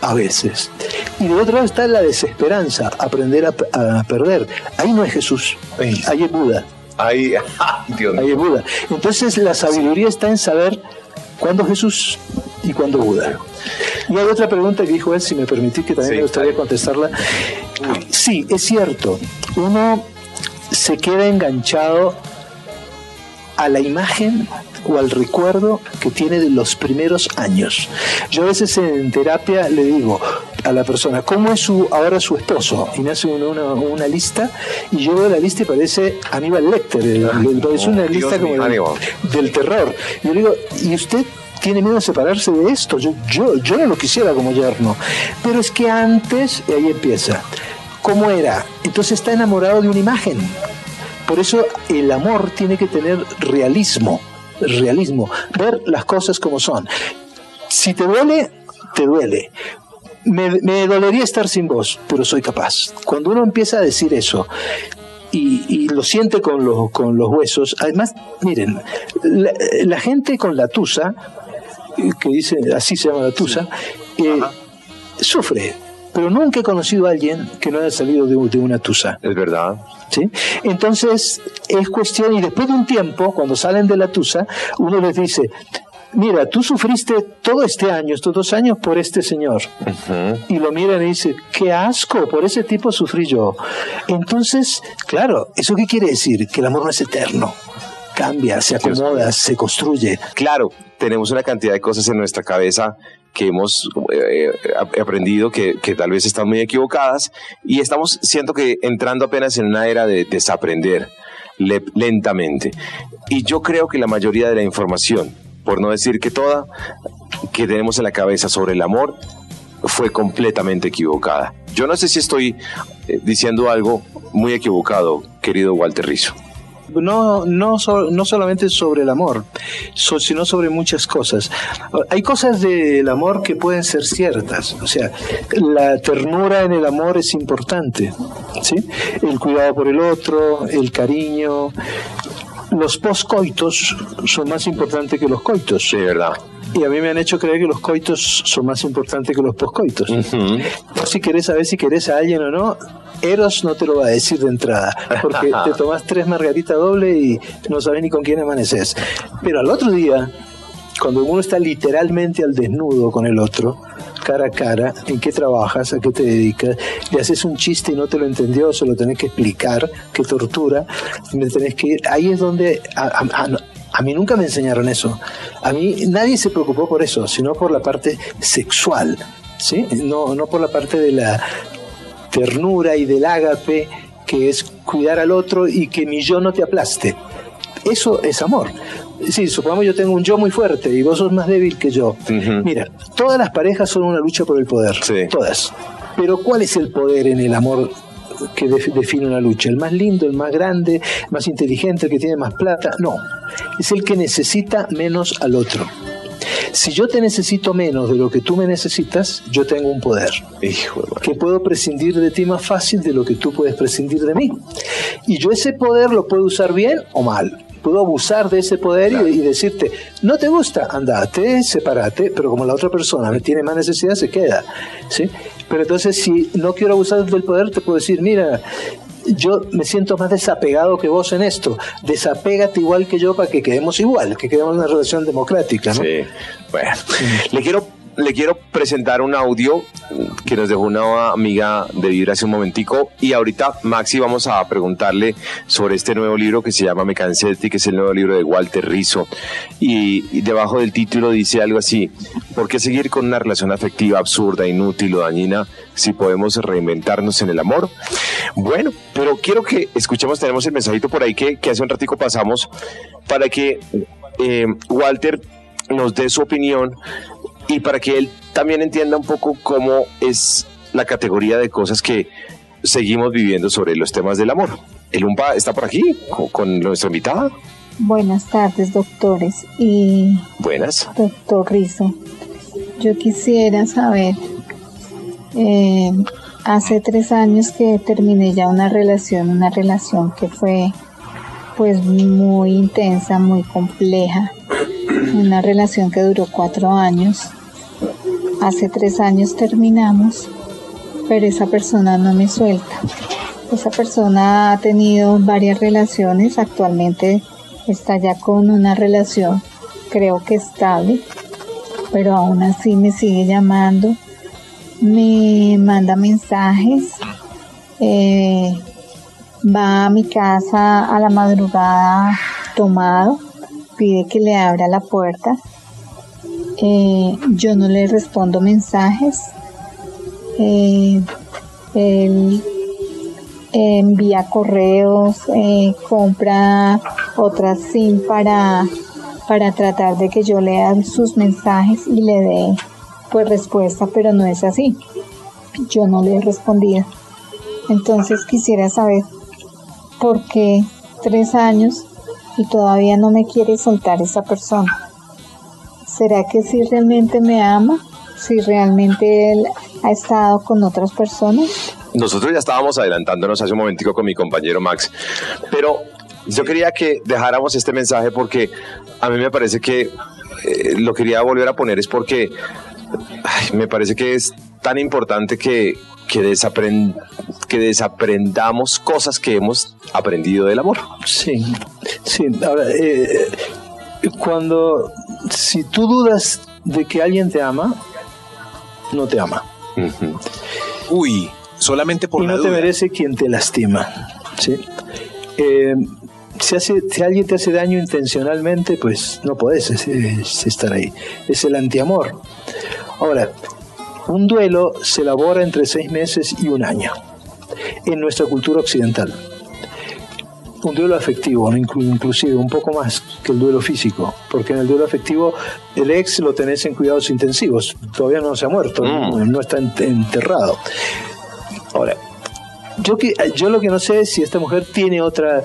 a 0.00 0.14
veces. 0.14 0.70
Y 1.18 1.28
de 1.28 1.34
otro 1.34 1.54
lado 1.54 1.66
está 1.66 1.86
la 1.86 2.02
desesperanza, 2.02 2.90
aprender 2.98 3.46
a, 3.46 4.02
perder. 4.04 4.46
Ahí 4.76 4.92
no 4.92 5.04
es 5.04 5.12
Jesús, 5.12 5.56
ahí 5.78 6.22
es 6.22 6.30
Buda. 6.30 6.64
Ahí, 6.96 7.34
ahí 8.18 8.30
es 8.30 8.36
Buda. 8.36 8.64
Entonces 8.90 9.38
la 9.38 9.54
sabiduría 9.54 10.08
está 10.08 10.28
en 10.28 10.38
saber 10.38 10.80
cuándo 11.40 11.64
Jesús 11.64 12.18
y 12.62 12.72
cuándo 12.72 12.98
Buda. 12.98 13.38
Y 14.08 14.16
hay 14.16 14.26
otra 14.26 14.48
pregunta 14.48 14.84
que 14.84 14.92
dijo 14.92 15.14
él, 15.14 15.20
si 15.20 15.34
me 15.34 15.46
permitís 15.46 15.84
que 15.84 15.94
también 15.94 16.16
me 16.16 16.22
gustaría 16.22 16.54
contestarla. 16.54 17.10
Sí, 18.10 18.46
es 18.48 18.62
cierto, 18.62 19.18
uno 19.56 20.04
se 20.70 20.96
queda 20.96 21.26
enganchado 21.26 22.14
a 23.60 23.68
la 23.68 23.80
imagen 23.80 24.48
o 24.86 24.96
al 24.96 25.10
recuerdo 25.10 25.80
que 26.00 26.10
tiene 26.10 26.40
de 26.40 26.48
los 26.48 26.74
primeros 26.74 27.28
años. 27.36 27.90
Yo 28.30 28.44
a 28.44 28.46
veces 28.46 28.78
en 28.78 29.10
terapia 29.10 29.68
le 29.68 29.84
digo 29.84 30.18
a 30.64 30.72
la 30.72 30.82
persona, 30.82 31.20
¿cómo 31.20 31.52
es 31.52 31.60
su, 31.60 31.86
ahora 31.90 32.18
su 32.20 32.36
esposo? 32.36 32.88
Y 32.96 33.02
me 33.02 33.10
hace 33.10 33.26
una, 33.26 33.74
una, 33.74 34.08
lista 34.08 34.50
y 34.90 35.04
yo 35.04 35.14
veo 35.14 35.28
la 35.28 35.38
lista 35.38 35.62
y 35.62 35.66
parece 35.66 36.18
Aníbal 36.30 36.70
Lecter, 36.70 37.04
es 37.74 37.86
una 37.86 38.06
lista 38.06 38.38
como 38.38 38.54
del, 39.30 39.52
terror. 39.52 39.94
Y 40.22 40.26
yo 40.26 40.34
le 40.34 40.40
digo, 40.40 40.54
¿y 40.82 40.94
usted 40.94 41.26
tiene 41.60 41.82
miedo 41.82 41.96
de 41.96 42.00
separarse 42.00 42.50
de 42.50 42.72
esto. 42.72 42.96
Yo, 42.96 43.12
yo, 43.28 43.56
yo 43.56 43.76
no 43.76 43.84
lo 43.84 43.98
quisiera 43.98 44.32
como 44.32 44.52
yerno. 44.52 44.96
Pero 45.42 45.60
es 45.60 45.70
que 45.70 45.90
antes, 45.90 46.62
y 46.66 46.72
ahí 46.72 46.86
empieza, 46.86 47.42
¿cómo 48.00 48.30
era? 48.30 48.64
Entonces 48.82 49.12
está 49.12 49.34
enamorado 49.34 49.82
de 49.82 49.90
una 49.90 49.98
imagen. 49.98 50.38
Por 51.30 51.38
eso 51.38 51.64
el 51.88 52.10
amor 52.10 52.50
tiene 52.56 52.76
que 52.76 52.88
tener 52.88 53.24
realismo, 53.38 54.20
realismo, 54.60 55.30
ver 55.56 55.80
las 55.86 56.04
cosas 56.04 56.40
como 56.40 56.58
son. 56.58 56.88
Si 57.68 57.94
te 57.94 58.02
duele, 58.02 58.50
te 58.96 59.06
duele. 59.06 59.52
Me, 60.24 60.88
dolería 60.88 61.22
estar 61.22 61.48
sin 61.48 61.68
vos, 61.68 62.00
pero 62.08 62.24
soy 62.24 62.42
capaz. 62.42 62.92
Cuando 63.04 63.30
uno 63.30 63.44
empieza 63.44 63.78
a 63.78 63.80
decir 63.80 64.12
eso, 64.12 64.48
y, 65.30 65.86
lo 65.90 66.02
siente 66.02 66.40
con 66.40 66.64
los, 66.64 66.90
con 66.90 67.16
los 67.16 67.28
huesos. 67.28 67.76
Además, 67.78 68.12
miren, 68.40 68.82
la, 69.22 70.00
gente 70.00 70.36
con 70.36 70.56
la 70.56 70.66
tusa, 70.66 71.14
que 71.96 72.28
dice, 72.28 72.56
así 72.74 72.96
se 72.96 73.08
llama 73.08 73.22
la 73.22 73.30
tusa, 73.30 73.68
eh, 74.18 74.40
sufre 75.20 75.89
pero 76.12 76.30
nunca 76.30 76.60
he 76.60 76.62
conocido 76.62 77.06
a 77.06 77.10
alguien 77.10 77.48
que 77.60 77.70
no 77.70 77.78
haya 77.78 77.90
salido 77.90 78.26
de, 78.26 78.36
una 78.36 78.78
tusa. 78.78 79.18
Es 79.22 79.34
verdad. 79.34 79.76
¿Sí? 80.10 80.30
Entonces, 80.64 81.40
es 81.68 81.88
cuestión, 81.88 82.34
y 82.34 82.40
después 82.40 82.68
de 82.68 82.74
un 82.74 82.86
tiempo, 82.86 83.32
cuando 83.32 83.56
salen 83.56 83.86
de 83.86 83.96
la 83.96 84.08
tusa, 84.08 84.46
uno 84.78 85.00
les 85.00 85.16
dice, 85.16 85.42
mira, 86.12 86.46
tú 86.46 86.62
sufriste 86.62 87.14
todo 87.42 87.62
este 87.62 87.90
año, 87.90 88.14
estos 88.14 88.34
dos 88.34 88.52
años, 88.52 88.78
por 88.78 88.98
este 88.98 89.22
señor. 89.22 89.62
Y 90.48 90.58
lo 90.58 90.72
miran 90.72 91.02
y 91.02 91.06
dice, 91.06 91.36
qué 91.52 91.72
asco, 91.72 92.28
por 92.28 92.44
ese 92.44 92.64
tipo 92.64 92.90
sufrí 92.90 93.26
yo. 93.26 93.56
Entonces, 94.08 94.82
claro, 95.06 95.48
¿eso 95.56 95.74
qué 95.74 95.86
quiere 95.86 96.08
decir? 96.08 96.48
Que 96.48 96.60
el 96.60 96.66
amor 96.66 96.84
no 96.84 96.90
es 96.90 97.00
eterno. 97.00 97.54
Cambia, 98.14 98.60
se 98.60 98.76
acomoda, 98.76 99.32
se 99.32 99.56
construye. 99.56 100.18
Claro, 100.34 100.70
tenemos 100.98 101.30
una 101.30 101.42
cantidad 101.42 101.72
de 101.72 101.80
cosas 101.80 102.06
en 102.08 102.18
nuestra 102.18 102.42
cabeza 102.42 102.96
que 103.32 103.48
hemos 103.48 103.88
eh, 104.12 104.50
aprendido 105.00 105.50
que, 105.50 105.74
tal 105.96 106.10
vez 106.10 106.26
están 106.26 106.48
muy 106.48 106.60
equivocadas 106.60 107.32
y 107.64 107.80
estamos, 107.80 108.18
siento 108.22 108.52
que 108.52 108.78
entrando 108.82 109.24
apenas 109.24 109.58
en 109.58 109.66
una 109.66 109.88
era 109.88 110.06
de 110.06 110.24
desaprender 110.24 111.08
lentamente. 111.58 112.70
Y 113.28 113.42
yo 113.44 113.60
creo 113.62 113.86
que 113.86 113.98
la 113.98 114.06
mayoría 114.06 114.48
de 114.48 114.54
la 114.54 114.62
información, 114.62 115.34
por 115.64 115.80
no 115.80 115.90
decir 115.90 116.20
que 116.20 116.30
toda, 116.30 116.66
que 117.52 117.66
tenemos 117.66 117.98
en 117.98 118.04
la 118.04 118.12
cabeza 118.12 118.48
sobre 118.48 118.72
el 118.72 118.82
amor, 118.82 119.16
fue 119.84 120.10
completamente 120.10 120.88
equivocada. 120.88 121.54
Yo 121.74 121.86
no 121.86 121.96
sé 121.96 122.08
si 122.08 122.18
estoy 122.18 122.56
eh, 123.08 123.20
diciendo 123.22 123.70
algo 123.70 124.02
muy 124.32 124.52
equivocado, 124.52 125.22
querido 125.40 125.74
Walter 125.74 126.06
Rizzo 126.06 126.34
no, 126.94 127.44
no, 127.46 127.76
no 128.10 128.24
solamente 128.24 128.68
sobre 128.68 129.02
el 129.02 129.08
amor, 129.08 129.44
sino 129.94 130.44
sobre 130.44 130.70
muchas 130.70 131.06
cosas. 131.06 131.50
Hay 132.08 132.22
cosas 132.22 132.60
del 132.60 133.08
amor 133.08 133.42
que 133.42 133.56
pueden 133.56 133.84
ser 133.84 134.04
ciertas, 134.04 134.76
o 134.82 134.86
sea, 134.86 135.10
la 135.52 135.98
ternura 136.00 136.62
en 136.62 136.72
el 136.72 136.86
amor 136.86 137.18
es 137.18 137.34
importante, 137.34 138.12
¿sí? 138.62 138.76
El 139.22 139.38
cuidado 139.38 139.74
por 139.74 139.88
el 139.88 140.00
otro, 140.00 140.66
el 140.68 140.90
cariño. 140.90 141.72
Los 142.70 142.98
poscoitos 142.98 143.96
son 144.26 144.48
más 144.48 144.66
importantes 144.66 145.18
que 145.18 145.26
los 145.26 145.42
coitos. 145.42 145.88
Sí, 145.90 145.96
verdad. 145.96 146.34
Y 146.72 146.84
a 146.84 146.88
mí 146.88 147.00
me 147.00 147.10
han 147.10 147.18
hecho 147.18 147.38
creer 147.38 147.58
que 147.58 147.66
los 147.66 147.80
coitos 147.80 148.42
son 148.44 148.66
más 148.66 148.84
importantes 148.84 149.34
que 149.34 149.42
los 149.42 149.56
poscoitos. 149.56 150.08
Si 151.04 151.20
querés 151.20 151.46
saber 151.46 151.66
si 151.66 151.76
querés 151.76 152.08
a 152.08 152.18
alguien 152.18 152.42
o 152.42 152.50
no, 152.50 152.78
Eros 153.22 153.64
no 153.64 153.74
te 153.74 153.86
lo 153.86 153.96
va 153.96 154.06
a 154.06 154.10
decir 154.10 154.38
de 154.38 154.48
entrada, 154.48 154.96
porque 155.22 155.52
te 155.64 155.72
tomas 155.72 156.04
tres 156.04 156.26
margaritas 156.26 156.76
doble 156.76 157.18
y 157.18 157.40
no 157.68 157.80
sabes 157.80 158.02
ni 158.02 158.10
con 158.10 158.22
quién 158.22 158.40
amaneces. 158.40 158.96
Pero 159.42 159.60
al 159.60 159.70
otro 159.70 159.90
día, 159.90 160.30
cuando 161.00 161.24
uno 161.24 161.40
está 161.40 161.58
literalmente 161.58 162.44
al 162.44 162.54
desnudo 162.54 163.10
con 163.10 163.26
el 163.26 163.38
otro, 163.38 163.80
cara 164.24 164.46
a 164.46 164.50
cara, 164.50 164.94
en 165.06 165.18
qué 165.18 165.32
trabajas, 165.32 165.92
a 165.92 166.00
qué 166.00 166.10
te 166.10 166.22
dedicas, 166.22 166.76
le 167.10 167.20
haces 167.20 167.44
un 167.44 167.56
chiste 167.56 167.92
y 167.92 167.94
no 167.94 168.06
te 168.06 168.18
lo 168.18 168.26
entendió, 168.26 168.72
se 168.72 168.86
lo 168.86 168.94
tenés 168.94 169.18
que 169.18 169.26
explicar, 169.26 169.90
qué 170.12 170.22
tortura, 170.22 170.86
me 171.32 171.48
tenés 171.48 171.74
que 171.74 171.86
ir. 171.88 172.00
Ahí 172.08 172.30
es 172.30 172.38
donde 172.38 172.82
a, 172.96 173.24
a 173.92 174.02
mí 174.02 174.14
nunca 174.14 174.36
me 174.36 174.44
enseñaron 174.44 174.88
eso. 174.88 175.18
A 175.62 175.72
mí 175.72 176.06
nadie 176.08 176.36
se 176.36 176.50
preocupó 176.50 176.88
por 176.88 177.02
eso, 177.02 177.26
sino 177.26 177.52
por 177.54 177.70
la 177.70 177.80
parte 177.80 178.18
sexual. 178.40 179.18
¿Sí? 179.58 179.86
No, 180.04 180.34
no 180.34 180.46
por 180.46 180.58
la 180.60 180.68
parte 180.68 180.98
de 180.98 181.12
la, 181.12 181.42
ternura 182.30 182.96
y 182.96 183.04
del 183.04 183.24
ágape, 183.24 183.88
que 184.26 184.48
es 184.48 184.64
cuidar 184.84 185.18
al 185.18 185.30
otro 185.30 185.66
y 185.68 185.88
que 185.88 186.06
mi 186.06 186.22
yo 186.22 186.40
no 186.40 186.52
te 186.52 186.62
aplaste. 186.62 187.16
Eso 187.84 188.22
es 188.22 188.42
amor. 188.42 188.68
Sí, 189.28 189.48
supongamos 189.48 189.84
yo 189.84 189.94
tengo 189.94 190.12
un 190.12 190.22
yo 190.22 190.38
muy 190.38 190.50
fuerte 190.50 190.90
y 190.90 191.02
vos 191.02 191.18
sos 191.18 191.32
más 191.32 191.46
débil 191.46 191.76
que 191.78 191.90
yo. 191.90 192.16
Mira, 192.64 192.86
todas 193.16 193.38
las 193.38 193.50
parejas 193.50 193.90
son 193.90 194.04
una 194.04 194.18
lucha 194.18 194.44
por 194.44 194.58
el 194.58 194.66
poder. 194.66 194.96
Todas. 195.28 195.72
Pero 196.16 196.38
¿cuál 196.38 196.62
es 196.62 196.76
el 196.76 196.90
poder 196.90 197.26
en 197.26 197.40
el 197.40 197.54
amor 197.54 197.90
que 198.54 198.68
define 198.68 199.26
una 199.26 199.40
lucha? 199.40 199.68
¿El 199.68 199.76
más 199.76 199.92
lindo, 199.92 200.26
el 200.26 200.32
más 200.32 200.52
grande, 200.52 200.96
el 200.96 201.30
más 201.30 201.46
inteligente, 201.46 202.06
el 202.06 202.12
que 202.12 202.18
tiene 202.18 202.36
más 202.36 202.54
plata? 202.54 202.90
No. 202.98 203.16
Es 203.78 203.92
el 203.92 204.04
que 204.04 204.16
necesita 204.16 204.86
menos 204.90 205.40
al 205.40 205.54
otro. 205.54 205.86
Si 206.72 206.92
yo 206.92 207.08
te 207.08 207.20
necesito 207.20 207.74
menos 207.74 208.10
de 208.10 208.16
lo 208.16 208.30
que 208.30 208.40
tú 208.40 208.56
me 208.56 208.66
necesitas, 208.66 209.42
yo 209.50 209.66
tengo 209.66 209.90
un 209.90 210.00
poder. 210.00 210.30
Hijo 210.62 211.02
que 211.20 211.34
puedo 211.34 211.62
prescindir 211.62 212.18
de 212.18 212.30
ti 212.30 212.44
más 212.44 212.64
fácil 212.64 213.00
de 213.02 213.12
lo 213.12 213.24
que 213.24 213.34
tú 213.34 213.52
puedes 213.52 213.74
prescindir 213.74 214.20
de 214.20 214.34
mí. 214.34 214.50
Y 215.26 215.38
yo 215.38 215.50
ese 215.50 215.72
poder 215.72 216.10
lo 216.10 216.26
puedo 216.26 216.44
usar 216.44 216.72
bien 216.72 216.98
o 217.12 217.22
mal 217.22 217.66
puedo 217.82 218.00
abusar 218.00 218.50
de 218.50 218.58
ese 218.58 218.78
poder 218.78 219.12
y, 219.12 219.38
decirte, 219.38 219.90
no 220.22 220.36
te 220.36 220.48
gusta, 220.48 220.88
andate, 220.90 221.62
sepárate, 221.62 222.30
pero 222.34 222.50
como 222.50 222.64
la 222.64 222.74
otra 222.74 222.90
persona 222.90 223.30
me 223.30 223.40
tiene 223.40 223.62
más 223.62 223.76
necesidad, 223.76 224.14
se 224.14 224.28
queda. 224.28 224.64
¿sí? 225.08 225.30
Pero 225.68 225.82
entonces, 225.82 226.20
si 226.20 226.50
no 226.54 226.74
quiero 226.74 226.94
abusar 226.94 227.24
del 227.24 227.42
poder, 227.42 227.70
te 227.70 227.80
puedo 227.80 227.96
decir, 227.96 228.20
mira, 228.20 228.60
yo 229.34 229.62
me 229.72 229.84
siento 229.84 230.16
más 230.16 230.30
desapegado 230.30 230.98
que 230.98 231.08
vos 231.08 231.32
en 231.32 231.42
esto. 231.42 231.78
Desapégate 232.02 232.80
igual 232.80 233.06
que 233.06 233.18
yo 233.18 233.34
para 233.34 233.50
que 233.50 233.62
quedemos 233.62 234.00
igual, 234.00 234.36
que 234.36 234.48
quedemos 234.48 234.74
en 234.74 234.78
una 234.80 234.88
relación 234.88 235.24
democrática. 235.24 235.94
¿no? 235.94 236.02
Sí, 236.02 236.22
bueno. 236.70 236.90
Le 237.52 237.60
quiero 237.62 237.86
le 238.24 238.32
quiero 238.32 238.58
presentar 238.72 239.20
un 239.20 239.34
audio 239.34 239.82
que 240.44 240.56
nos 240.56 240.68
dejó 240.68 240.82
una 240.82 241.30
amiga 241.30 241.86
de 241.92 242.08
Vibra 242.08 242.32
hace 242.32 242.44
un 242.44 242.50
momentico 242.50 243.10
y 243.20 243.32
ahorita 243.32 243.78
Maxi 243.82 244.18
vamos 244.18 244.46
a 244.46 244.66
preguntarle 244.68 245.34
sobre 245.66 245.94
este 245.94 246.14
nuevo 246.14 246.36
libro 246.36 246.62
que 246.62 246.72
se 246.72 246.84
llama 246.84 247.04
Me 247.04 247.14
cansé 247.14 247.56
que 247.56 247.76
es 247.76 247.86
el 247.86 247.96
nuevo 247.96 248.12
libro 248.12 248.36
de 248.36 248.42
Walter 248.42 248.88
Rizzo 248.88 249.26
y, 249.78 250.40
debajo 250.42 250.80
del 250.80 250.92
título 250.92 251.30
dice 251.30 251.62
algo 251.62 251.78
así, 251.78 252.10
¿por 252.54 252.68
qué 252.68 252.80
seguir 252.80 253.10
con 253.10 253.26
una 253.26 253.38
relación 253.38 253.72
afectiva 253.72 254.18
absurda, 254.18 254.66
inútil 254.66 255.14
o 255.14 255.20
dañina 255.20 255.66
si 255.94 256.12
podemos 256.12 256.56
reinventarnos 256.56 257.40
en 257.42 257.50
el 257.50 257.58
amor? 257.58 257.88
Bueno, 258.54 258.90
pero 259.14 259.36
quiero 259.36 259.62
que 259.62 259.88
escuchemos, 259.94 260.40
tenemos 260.40 260.66
el 260.66 260.72
mensajito 260.72 261.08
por 261.08 261.22
ahí 261.22 261.34
que, 261.34 261.58
hace 261.70 261.82
un 261.82 261.88
ratico 261.88 262.16
pasamos 262.16 262.68
para 263.26 263.48
que 263.48 263.78
eh, 264.38 264.66
Walter 264.88 265.40
nos 265.90 266.14
dé 266.14 266.28
su 266.30 266.42
opinión 266.42 266.94
y 267.70 267.80
para 267.80 268.00
que 268.00 268.18
él 268.18 268.30
también 268.52 268.82
entienda 268.82 269.16
un 269.16 269.24
poco 269.24 269.56
cómo 269.62 270.04
es 270.20 270.66
la 270.92 271.04
categoría 271.04 271.56
de 271.56 271.70
cosas 271.70 272.02
que 272.02 272.28
seguimos 272.82 273.30
viviendo 273.30 273.70
sobre 273.70 273.94
los 273.94 274.10
temas 274.10 274.38
del 274.38 274.50
amor. 274.50 274.70
El 275.12 275.24
UMPA 275.24 275.54
está 275.54 275.72
por 275.72 275.84
aquí 275.84 276.16
con, 276.52 276.80
nuestra 276.80 277.08
invitada. 277.08 277.50
Buenas 277.98 278.46
tardes, 278.46 278.92
doctores. 278.92 279.66
Y 279.78 280.40
Buenas. 280.58 281.08
Doctor 281.16 281.70
Rizo, 281.70 282.14
yo 283.00 283.16
quisiera 283.16 283.86
saber 283.86 284.34
Eh, 285.56 286.12
hace 286.64 287.00
tres 287.00 287.32
años 287.32 287.72
que 287.72 287.98
terminé 287.98 288.54
ya 288.54 288.68
una 288.68 288.88
relación, 288.88 289.50
una 289.50 289.68
relación 289.68 290.32
que 290.38 290.46
fue 290.46 290.92
pues 291.76 292.04
muy 292.04 292.70
intensa, 292.70 293.40
muy 293.40 293.64
compleja, 293.64 294.52
una 295.34 295.60
relación 295.60 296.12
que 296.12 296.22
duró 296.22 296.46
cuatro 296.50 296.92
años. 296.92 297.50
Hace 298.60 298.88
tres 298.88 299.20
años 299.20 299.56
terminamos, 299.56 300.48
pero 301.28 301.46
esa 301.46 301.66
persona 301.66 302.18
no 302.18 302.34
me 302.34 302.48
suelta. 302.48 303.00
Esa 303.72 303.90
persona 303.90 304.72
ha 304.72 304.78
tenido 304.78 305.38
varias 305.38 305.80
relaciones, 305.80 306.58
actualmente 306.58 307.42
está 307.86 308.16
ya 308.18 308.34
con 308.34 308.70
una 308.70 308.94
relación 308.94 309.62
creo 310.10 310.42
que 310.44 310.56
estable, 310.56 311.20
pero 312.12 312.36
aún 312.36 312.62
así 312.62 312.96
me 312.96 313.12
sigue 313.12 313.46
llamando, 313.46 314.14
me 315.00 315.76
manda 315.78 316.16
mensajes, 316.16 317.14
eh, 318.00 318.74
va 319.64 320.06
a 320.06 320.10
mi 320.10 320.24
casa 320.24 321.04
a 321.04 321.18
la 321.20 321.30
madrugada 321.30 322.38
tomado, 322.76 323.38
pide 323.96 324.26
que 324.26 324.40
le 324.40 324.56
abra 324.56 324.88
la 324.88 325.00
puerta, 325.00 325.56
eh, 326.82 327.38
yo 327.50 327.76
no 327.76 327.88
le 327.88 328.06
respondo 328.06 328.60
mensajes, 328.60 329.40
eh, 330.58 331.20
él 331.94 332.64
envía 333.72 334.46
correos, 334.50 335.44
compra 336.08 337.00
otras 337.36 337.78
SIM 337.78 338.20
para 338.26 338.84
para 339.50 339.72
tratar 339.72 340.16
de 340.16 340.28
que 340.28 340.44
yo 340.44 340.60
lea 340.60 340.94
sus 341.02 341.36
mensajes 341.36 342.06
y 342.06 342.20
le 342.20 342.40
dé 342.40 342.76
pues 343.32 343.48
respuesta, 343.48 344.06
pero 344.06 344.32
no 344.32 344.46
es 344.46 344.62
así. 344.62 344.96
Yo 345.88 346.06
no 346.06 346.22
le 346.22 346.36
he 346.36 346.40
respondido. 346.40 347.04
Entonces 347.88 348.46
quisiera 348.46 348.88
saber 348.88 349.24
por 350.20 350.44
qué 350.44 350.84
tres 351.24 351.56
años 351.56 352.04
y 352.58 352.68
todavía 352.68 353.16
no 353.16 353.32
me 353.32 353.44
quiere 353.44 353.76
soltar 353.76 354.22
esa 354.22 354.42
persona. 354.42 355.09
¿Será 356.16 356.44
que 356.50 356.62
si 356.62 356.82
realmente 356.82 357.40
me 357.40 357.62
ama? 357.62 357.98
¿Si 358.36 358.60
realmente 358.60 359.52
él 359.52 359.64
ha 360.02 360.10
estado 360.10 360.60
con 360.60 360.82
otras 360.82 361.12
personas? 361.12 361.94
Nosotros 362.14 362.52
ya 362.52 362.58
estábamos 362.58 362.98
adelantándonos 362.98 363.62
hace 363.62 363.72
un 363.72 363.78
momentico 363.78 364.12
con 364.12 364.24
mi 364.24 364.34
compañero 364.34 364.80
Max, 364.80 365.10
pero 365.70 366.00
yo 366.46 366.64
quería 366.64 366.90
que 366.90 367.20
dejáramos 367.24 367.74
este 367.74 367.92
mensaje 367.92 368.30
porque 368.32 368.70
a 369.20 369.30
mí 369.30 369.38
me 369.38 369.50
parece 369.50 369.80
que 369.80 370.10
eh, 370.64 370.94
lo 370.98 371.14
quería 371.14 371.42
volver 371.42 371.68
a 371.68 371.74
poner 371.74 371.98
es 371.98 372.08
porque 372.08 372.50
me 373.72 373.86
parece 373.86 374.16
que 374.16 374.34
es 374.34 374.52
tan 374.82 374.98
importante 374.98 375.58
que, 375.58 375.94
que, 376.26 376.56
que 377.68 377.78
desaprendamos 377.78 378.98
cosas 378.98 379.38
que 379.38 379.56
hemos 379.56 379.96
aprendido 380.12 380.66
del 380.66 380.78
amor. 380.80 380.98
Sí, 381.24 381.64
sí. 382.24 382.46
Ahora, 382.64 382.84
eh, 382.90 383.46
cuando, 384.38 385.12
si 385.50 385.84
tú 385.84 386.06
dudas 386.06 386.60
de 386.84 387.04
que 387.04 387.22
alguien 387.22 387.50
te 387.50 387.60
ama, 387.60 387.94
no 389.12 389.26
te 389.26 389.38
ama. 389.38 389.64
Uy, 391.10 391.50
solamente 391.78 392.28
por 392.28 392.42
y 392.42 392.46
no 392.46 392.60
te 392.60 392.68
merece 392.68 393.10
quien 393.10 393.34
te 393.34 393.48
lastima. 393.48 394.28
¿sí? 394.58 394.76
Eh, 395.58 395.94
si, 396.58 396.76
si 396.78 397.22
alguien 397.22 397.46
te 397.46 397.56
hace 397.56 397.72
daño 397.72 397.98
intencionalmente, 397.98 398.96
pues 398.96 399.40
no 399.44 399.56
podés 399.56 399.90
estar 399.90 400.92
ahí. 400.92 401.12
Es 401.48 401.64
el 401.64 401.74
antiamor. 401.74 402.40
Ahora, 403.18 403.52
un 404.28 404.46
duelo 404.46 404.92
se 405.02 405.22
elabora 405.22 405.62
entre 405.62 405.86
seis 405.86 406.10
meses 406.10 406.54
y 406.62 406.68
un 406.68 406.84
año 406.84 407.12
en 408.06 408.20
nuestra 408.20 408.46
cultura 408.46 408.80
occidental. 408.80 409.34
Un 410.82 410.94
duelo 410.94 411.14
afectivo, 411.14 411.70
inclusive 411.76 412.56
un 412.56 412.68
poco 412.68 412.92
más 412.92 413.20
que 413.42 413.52
el 413.52 413.58
duelo 413.58 413.80
físico, 413.82 414.34
porque 414.50 414.72
en 414.72 414.78
el 414.78 414.86
duelo 414.86 415.04
afectivo 415.04 415.52
el 415.94 416.10
ex 416.10 416.38
lo 416.40 416.54
tenés 416.54 416.86
en 416.86 416.94
cuidados 416.94 417.28
intensivos, 417.28 417.96
todavía 418.16 418.40
no 418.40 418.56
se 418.56 418.64
ha 418.64 418.68
muerto, 418.68 419.02
mm. 419.02 419.50
no 419.50 419.60
está 419.60 419.78
enterrado. 419.78 420.78
Ahora, 421.92 422.16
yo, 422.98 423.16
que, 423.16 423.34
yo 423.54 423.68
lo 423.68 423.80
que 423.80 423.88
no 423.88 423.98
sé 423.98 424.20
es 424.20 424.30
si 424.30 424.42
esta 424.42 424.58
mujer 424.58 424.86
tiene 424.90 425.20
otra 425.20 425.62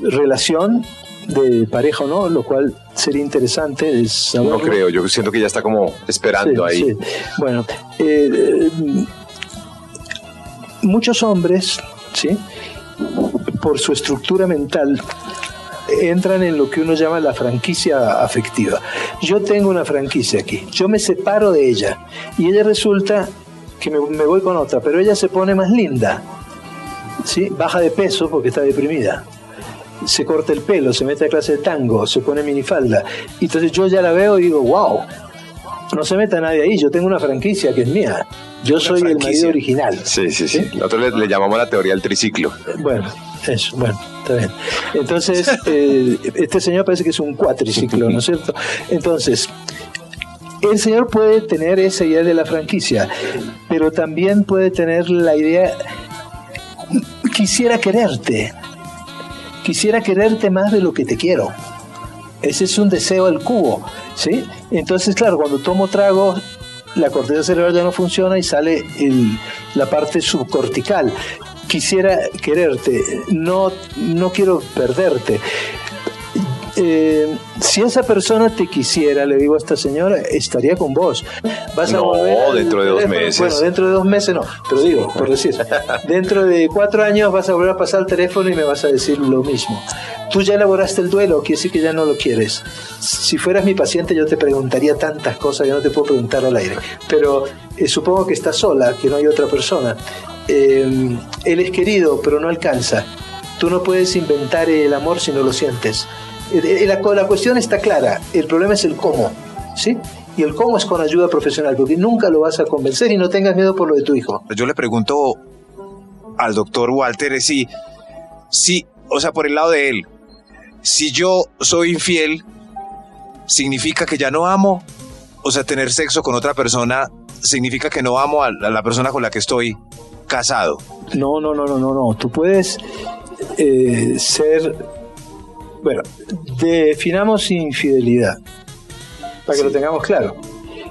relación 0.00 0.84
de 1.26 1.66
pareja 1.66 2.04
o 2.04 2.06
no, 2.06 2.28
lo 2.28 2.42
cual 2.42 2.74
sería 2.94 3.22
interesante 3.22 4.04
No 4.34 4.58
creo, 4.58 4.88
yo 4.88 5.08
siento 5.08 5.32
que 5.32 5.40
ya 5.40 5.46
está 5.46 5.62
como 5.62 5.92
esperando 6.06 6.64
ahí. 6.64 6.96
Bueno, 7.38 7.64
eh, 7.98 8.70
muchos 10.82 11.22
hombres, 11.22 11.80
¿sí? 12.12 12.36
Por 13.64 13.78
su 13.80 13.92
estructura 13.92 14.46
mental, 14.46 15.00
entran 16.02 16.42
en 16.42 16.58
lo 16.58 16.68
que 16.68 16.82
uno 16.82 16.92
llama 16.92 17.18
la 17.18 17.32
franquicia 17.32 18.22
afectiva. 18.22 18.78
Yo 19.22 19.40
tengo 19.40 19.70
una 19.70 19.86
franquicia 19.86 20.40
aquí, 20.40 20.66
yo 20.70 20.86
me 20.86 20.98
separo 20.98 21.50
de 21.50 21.66
ella 21.70 22.06
y 22.36 22.48
ella 22.48 22.62
resulta 22.62 23.26
que 23.80 23.90
me, 23.90 23.98
me 24.00 24.26
voy 24.26 24.42
con 24.42 24.58
otra, 24.58 24.80
pero 24.80 25.00
ella 25.00 25.16
se 25.16 25.30
pone 25.30 25.54
más 25.54 25.70
linda, 25.70 26.22
¿sí? 27.24 27.48
baja 27.48 27.80
de 27.80 27.90
peso 27.90 28.28
porque 28.28 28.48
está 28.48 28.60
deprimida 28.60 29.24
se 30.04 30.26
corta 30.26 30.52
el 30.52 30.60
pelo, 30.60 30.92
se 30.92 31.06
mete 31.06 31.24
a 31.24 31.28
clase 31.28 31.52
de 31.52 31.58
tango, 31.62 32.06
se 32.06 32.20
pone 32.20 32.42
minifalda. 32.42 33.02
Y 33.40 33.46
entonces 33.46 33.72
yo 33.72 33.86
ya 33.86 34.02
la 34.02 34.12
veo 34.12 34.38
y 34.38 34.42
digo, 34.42 34.60
wow, 34.60 35.00
no 35.94 36.04
se 36.04 36.16
meta 36.16 36.38
nadie 36.40 36.62
ahí, 36.62 36.76
yo 36.76 36.90
tengo 36.90 37.06
una 37.06 37.18
franquicia 37.18 37.74
que 37.74 37.82
es 37.82 37.88
mía. 37.88 38.26
Yo 38.64 38.80
soy 38.80 39.02
el 39.02 39.18
marido 39.18 39.48
original. 39.48 39.98
Sí, 40.04 40.30
sí, 40.30 40.48
sí. 40.48 40.70
Nosotros 40.74 41.14
le, 41.14 41.28
llamamos 41.28 41.58
la 41.58 41.68
teoría 41.68 41.92
del 41.92 42.02
triciclo. 42.02 42.52
Bueno, 42.78 43.12
eso, 43.52 43.76
bueno, 43.76 43.98
está 44.22 44.34
bien. 44.34 44.50
Entonces, 44.94 45.48
eh, 45.66 46.18
este 46.34 46.60
señor 46.60 46.84
parece 46.84 47.04
que 47.04 47.10
es 47.10 47.20
un 47.20 47.34
cuatriciclo, 47.34 48.10
¿no 48.10 48.18
es 48.18 48.24
cierto? 48.24 48.54
Entonces, 48.90 49.48
el 50.62 50.78
señor 50.78 51.08
puede 51.08 51.42
tener 51.42 51.78
esa 51.78 52.04
idea 52.04 52.22
de 52.22 52.34
la 52.34 52.44
franquicia, 52.44 53.08
pero 53.68 53.90
también 53.90 54.44
puede 54.44 54.70
tener 54.70 55.10
la 55.10 55.36
idea, 55.36 55.72
quisiera 57.34 57.78
quererte, 57.78 58.52
quisiera 59.62 60.00
quererte 60.00 60.50
más 60.50 60.72
de 60.72 60.80
lo 60.80 60.94
que 60.94 61.04
te 61.04 61.16
quiero. 61.16 61.52
Ese 62.40 62.64
es 62.64 62.78
un 62.78 62.90
deseo 62.90 63.26
al 63.26 63.40
cubo, 63.40 63.84
¿sí? 64.14 64.44
Entonces, 64.70 65.14
claro, 65.14 65.38
cuando 65.38 65.58
tomo 65.58 65.88
trago, 65.88 66.34
la 66.94 67.10
corteza 67.10 67.42
cerebral 67.42 67.74
ya 67.74 67.82
no 67.82 67.92
funciona 67.92 68.38
y 68.38 68.42
sale 68.42 68.84
la 69.74 69.86
parte 69.86 70.20
subcortical. 70.20 71.12
Quisiera 71.74 72.28
quererte, 72.40 73.02
no, 73.32 73.72
no 73.96 74.30
quiero 74.30 74.62
perderte. 74.76 75.40
Eh, 76.76 77.36
si 77.60 77.82
esa 77.82 78.04
persona 78.04 78.48
te 78.48 78.68
quisiera, 78.68 79.26
le 79.26 79.38
digo 79.38 79.54
a 79.54 79.58
esta 79.58 79.76
señora, 79.76 80.18
estaría 80.18 80.76
con 80.76 80.94
vos. 80.94 81.24
Vas 81.74 81.92
a 81.92 81.96
no, 81.96 82.14
dentro 82.54 82.84
de 82.84 82.90
dos 82.90 83.08
meses. 83.08 83.40
Bueno, 83.40 83.58
dentro 83.58 83.88
de 83.88 83.92
dos 83.92 84.04
meses 84.04 84.36
no, 84.36 84.42
pero 84.70 84.82
digo, 84.82 85.12
por 85.12 85.28
decir, 85.28 85.56
dentro 86.06 86.44
de 86.44 86.68
cuatro 86.68 87.02
años 87.02 87.32
vas 87.32 87.48
a 87.48 87.54
volver 87.54 87.70
a 87.70 87.76
pasar 87.76 88.02
el 88.02 88.06
teléfono 88.06 88.48
y 88.48 88.54
me 88.54 88.62
vas 88.62 88.84
a 88.84 88.86
decir 88.86 89.18
lo 89.18 89.42
mismo. 89.42 89.82
Tú 90.30 90.42
ya 90.42 90.54
elaboraste 90.54 91.00
el 91.00 91.10
duelo, 91.10 91.40
quiere 91.40 91.56
decir 91.56 91.72
que 91.72 91.80
ya 91.80 91.92
no 91.92 92.04
lo 92.04 92.16
quieres. 92.16 92.62
Si 93.00 93.36
fueras 93.36 93.64
mi 93.64 93.74
paciente, 93.74 94.14
yo 94.14 94.26
te 94.26 94.36
preguntaría 94.36 94.94
tantas 94.94 95.38
cosas 95.38 95.66
que 95.66 95.72
no 95.72 95.80
te 95.80 95.90
puedo 95.90 96.06
preguntar 96.06 96.44
al 96.44 96.54
aire. 96.54 96.76
Pero 97.08 97.46
eh, 97.76 97.88
supongo 97.88 98.28
que 98.28 98.34
estás 98.34 98.54
sola, 98.54 98.94
que 98.94 99.08
no 99.08 99.16
hay 99.16 99.26
otra 99.26 99.46
persona. 99.46 99.96
Eh, 100.48 101.18
él 101.44 101.60
es 101.60 101.70
querido, 101.70 102.20
pero 102.22 102.40
no 102.40 102.48
alcanza. 102.48 103.04
Tú 103.58 103.70
no 103.70 103.82
puedes 103.82 104.14
inventar 104.16 104.68
el 104.68 104.92
amor 104.92 105.20
si 105.20 105.32
no 105.32 105.42
lo 105.42 105.52
sientes. 105.52 106.06
Eh, 106.52 106.60
eh, 106.82 106.86
la, 106.86 107.00
la 107.14 107.26
cuestión 107.26 107.56
está 107.56 107.78
clara, 107.78 108.20
el 108.32 108.46
problema 108.46 108.74
es 108.74 108.84
el 108.84 108.96
cómo, 108.96 109.30
¿sí? 109.76 109.96
Y 110.36 110.42
el 110.42 110.54
cómo 110.54 110.76
es 110.76 110.84
con 110.84 111.00
ayuda 111.00 111.28
profesional, 111.28 111.76
porque 111.76 111.96
nunca 111.96 112.28
lo 112.28 112.40
vas 112.40 112.60
a 112.60 112.64
convencer 112.64 113.10
y 113.12 113.16
no 113.16 113.28
tengas 113.28 113.54
miedo 113.54 113.74
por 113.74 113.88
lo 113.88 113.94
de 113.94 114.02
tu 114.02 114.14
hijo. 114.14 114.44
Yo 114.54 114.66
le 114.66 114.74
pregunto 114.74 115.34
al 116.36 116.54
doctor 116.54 116.90
Walter 116.90 117.40
si, 117.40 117.68
si, 118.50 118.86
o 119.08 119.20
sea, 119.20 119.32
por 119.32 119.46
el 119.46 119.54
lado 119.54 119.70
de 119.70 119.88
él, 119.88 120.06
si 120.82 121.12
yo 121.12 121.44
soy 121.60 121.92
infiel, 121.92 122.44
¿significa 123.46 124.04
que 124.04 124.18
ya 124.18 124.30
no 124.30 124.46
amo? 124.46 124.82
O 125.42 125.50
sea, 125.50 125.64
tener 125.64 125.92
sexo 125.92 126.22
con 126.22 126.34
otra 126.34 126.52
persona 126.52 127.08
significa 127.40 127.88
que 127.88 128.02
no 128.02 128.18
amo 128.18 128.42
a 128.42 128.50
la 128.50 128.82
persona 128.82 129.10
con 129.10 129.22
la 129.22 129.30
que 129.30 129.38
estoy 129.38 129.76
casado. 130.26 130.78
No, 131.14 131.40
no, 131.40 131.54
no, 131.54 131.66
no, 131.66 131.78
no, 131.78 131.94
no. 131.94 132.16
Tú 132.16 132.30
puedes 132.30 132.78
eh, 133.58 134.14
ser 134.18 134.74
bueno, 135.84 136.00
definamos 136.58 137.50
infidelidad, 137.50 138.38
para 139.44 139.58
que 139.58 139.64
lo 139.64 139.70
tengamos 139.70 140.02
claro. 140.02 140.34